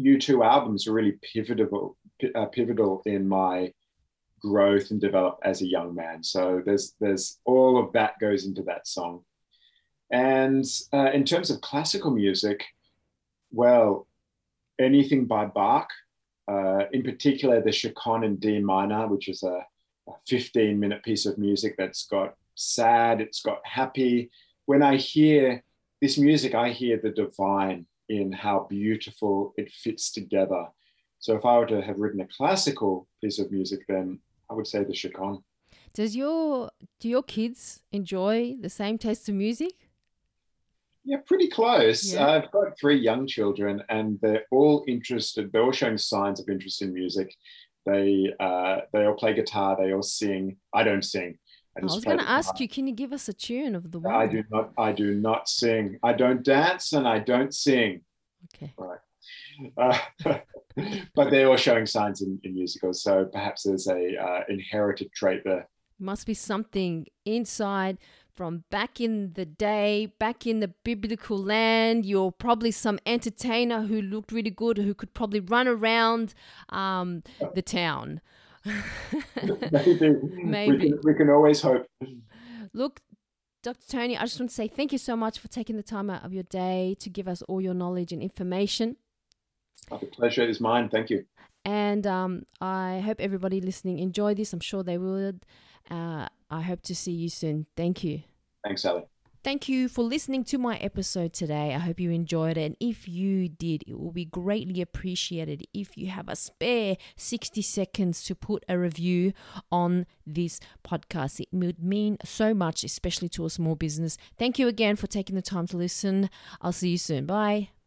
U2 0.00 0.42
albums 0.42 0.86
are 0.86 0.94
really 0.94 1.18
pivotal 1.34 1.98
uh, 2.34 2.46
pivotal 2.46 3.02
in 3.04 3.28
my 3.28 3.74
growth 4.40 4.90
and 4.90 5.02
develop 5.02 5.38
as 5.42 5.60
a 5.60 5.66
young 5.66 5.94
man. 5.94 6.22
So 6.22 6.62
there's 6.64 6.94
there's 6.98 7.40
all 7.44 7.76
of 7.76 7.92
that 7.92 8.18
goes 8.22 8.46
into 8.46 8.62
that 8.62 8.88
song. 8.88 9.22
And 10.10 10.64
uh, 10.94 11.10
in 11.12 11.24
terms 11.24 11.50
of 11.50 11.60
classical 11.60 12.10
music, 12.10 12.64
well, 13.50 14.06
anything 14.78 15.26
by 15.26 15.46
Bach, 15.46 15.88
uh, 16.48 16.84
in 16.92 17.02
particular 17.02 17.62
the 17.62 17.72
Chaconne 17.72 18.24
in 18.24 18.36
D 18.36 18.60
minor, 18.60 19.08
which 19.08 19.28
is 19.28 19.42
a, 19.42 19.64
a 20.08 20.12
15 20.28 20.78
minute 20.78 21.02
piece 21.02 21.26
of 21.26 21.38
music 21.38 21.74
that's 21.76 22.06
got 22.06 22.34
sad, 22.54 23.20
it's 23.20 23.42
got 23.42 23.60
happy. 23.64 24.30
When 24.66 24.82
I 24.82 24.96
hear 24.96 25.62
this 26.00 26.18
music, 26.18 26.54
I 26.54 26.70
hear 26.70 26.98
the 27.02 27.10
divine 27.10 27.86
in 28.08 28.32
how 28.32 28.66
beautiful 28.68 29.54
it 29.56 29.72
fits 29.72 30.12
together. 30.12 30.66
So 31.18 31.36
if 31.36 31.44
I 31.44 31.58
were 31.58 31.66
to 31.66 31.82
have 31.82 31.98
written 31.98 32.20
a 32.20 32.28
classical 32.28 33.08
piece 33.20 33.38
of 33.38 33.50
music, 33.50 33.80
then 33.88 34.20
I 34.50 34.54
would 34.54 34.66
say 34.66 34.84
the 34.84 34.94
Chaconne. 34.94 35.42
Does 35.92 36.14
your 36.14 36.70
do 37.00 37.08
your 37.08 37.22
kids 37.22 37.82
enjoy 37.90 38.56
the 38.60 38.68
same 38.68 38.98
taste 38.98 39.28
of 39.28 39.34
music? 39.34 39.85
Yeah, 41.06 41.18
pretty 41.24 41.48
close. 41.48 42.12
Yeah. 42.12 42.28
I've 42.28 42.50
got 42.50 42.76
three 42.78 42.98
young 42.98 43.28
children, 43.28 43.80
and 43.88 44.18
they're 44.20 44.44
all 44.50 44.84
interested. 44.88 45.52
They're 45.52 45.62
all 45.62 45.70
showing 45.70 45.98
signs 45.98 46.40
of 46.40 46.48
interest 46.48 46.82
in 46.82 46.92
music. 46.92 47.32
They 47.86 48.34
uh, 48.40 48.80
they 48.92 49.04
all 49.04 49.14
play 49.14 49.32
guitar. 49.32 49.76
They 49.80 49.92
all 49.92 50.02
sing. 50.02 50.56
I 50.74 50.82
don't 50.82 51.04
sing. 51.04 51.38
I, 51.80 51.84
was 51.84 52.04
going 52.04 52.18
to 52.18 52.28
ask 52.28 52.58
you, 52.58 52.68
can 52.68 52.86
you 52.86 52.94
give 52.94 53.12
us 53.12 53.28
a 53.28 53.32
tune 53.32 53.74
of 53.76 53.92
the 53.92 54.00
one? 54.00 54.14
I 54.14 54.26
do 54.26 54.42
not. 54.50 54.72
I 54.76 54.90
do 54.90 55.14
not 55.14 55.48
sing. 55.48 55.98
I 56.02 56.12
don't 56.12 56.42
dance, 56.42 56.92
and 56.92 57.06
I 57.06 57.20
don't 57.20 57.54
sing. 57.54 58.00
Okay. 58.54 58.74
Right. 58.76 58.98
Uh, 59.78 59.98
but 61.14 61.30
they're 61.30 61.48
all 61.48 61.56
showing 61.56 61.86
signs 61.86 62.20
in, 62.20 62.40
in 62.42 62.54
musicals, 62.54 63.02
so 63.02 63.26
perhaps 63.26 63.62
there's 63.62 63.86
a 63.86 64.20
uh, 64.20 64.40
inherited 64.48 65.12
trait 65.12 65.42
there. 65.44 65.68
Must 66.00 66.26
be 66.26 66.34
something 66.34 67.06
inside 67.24 67.98
from 68.36 68.64
back 68.70 69.00
in 69.00 69.32
the 69.32 69.46
day, 69.46 70.12
back 70.18 70.46
in 70.46 70.60
the 70.60 70.68
biblical 70.84 71.38
land. 71.38 72.04
You're 72.04 72.30
probably 72.30 72.70
some 72.70 72.98
entertainer 73.06 73.82
who 73.82 74.02
looked 74.02 74.30
really 74.30 74.50
good, 74.50 74.76
who 74.76 74.94
could 74.94 75.14
probably 75.14 75.40
run 75.40 75.66
around 75.66 76.34
um, 76.68 77.22
the 77.54 77.62
town. 77.62 78.20
Maybe. 78.64 80.10
Maybe. 80.44 80.76
We 80.76 80.90
can, 80.90 81.00
we 81.04 81.14
can 81.14 81.30
always 81.30 81.62
hope. 81.62 81.86
Look, 82.72 83.00
Dr. 83.62 83.86
Tony, 83.88 84.16
I 84.16 84.22
just 84.22 84.38
want 84.38 84.50
to 84.50 84.54
say 84.54 84.68
thank 84.68 84.92
you 84.92 84.98
so 84.98 85.16
much 85.16 85.38
for 85.38 85.48
taking 85.48 85.76
the 85.76 85.82
time 85.82 86.10
out 86.10 86.24
of 86.24 86.32
your 86.32 86.44
day 86.44 86.96
to 87.00 87.08
give 87.08 87.26
us 87.26 87.42
all 87.42 87.60
your 87.60 87.74
knowledge 87.74 88.12
and 88.12 88.22
information. 88.22 88.96
Oh, 89.90 89.98
the 89.98 90.06
pleasure 90.06 90.42
is 90.42 90.60
mine. 90.60 90.88
Thank 90.88 91.10
you. 91.10 91.24
And 91.64 92.06
um, 92.06 92.46
I 92.60 93.00
hope 93.04 93.20
everybody 93.20 93.60
listening 93.60 93.98
enjoyed 93.98 94.36
this. 94.36 94.52
I'm 94.52 94.60
sure 94.60 94.82
they 94.82 94.98
would. 94.98 95.44
Uh, 95.90 96.28
I 96.50 96.62
hope 96.62 96.82
to 96.82 96.94
see 96.94 97.12
you 97.12 97.28
soon. 97.28 97.66
Thank 97.76 98.04
you. 98.04 98.22
Thanks, 98.64 98.82
Sally. 98.82 99.04
Thank 99.46 99.68
you 99.68 99.88
for 99.88 100.02
listening 100.02 100.42
to 100.46 100.58
my 100.58 100.76
episode 100.78 101.32
today. 101.32 101.72
I 101.72 101.78
hope 101.78 102.00
you 102.00 102.10
enjoyed 102.10 102.56
it. 102.56 102.64
And 102.64 102.76
if 102.80 103.06
you 103.06 103.48
did, 103.48 103.84
it 103.86 103.96
will 103.96 104.10
be 104.10 104.24
greatly 104.24 104.80
appreciated 104.80 105.64
if 105.72 105.96
you 105.96 106.08
have 106.08 106.28
a 106.28 106.34
spare 106.34 106.96
60 107.14 107.62
seconds 107.62 108.24
to 108.24 108.34
put 108.34 108.64
a 108.68 108.76
review 108.76 109.32
on 109.70 110.06
this 110.26 110.58
podcast. 110.84 111.38
It 111.38 111.46
would 111.52 111.80
mean 111.80 112.18
so 112.24 112.54
much, 112.54 112.82
especially 112.82 113.28
to 113.30 113.44
a 113.44 113.50
small 113.50 113.76
business. 113.76 114.18
Thank 114.36 114.58
you 114.58 114.66
again 114.66 114.96
for 114.96 115.06
taking 115.06 115.36
the 115.36 115.42
time 115.42 115.68
to 115.68 115.76
listen. 115.76 116.28
I'll 116.60 116.72
see 116.72 116.88
you 116.88 116.98
soon. 116.98 117.24
Bye. 117.24 117.68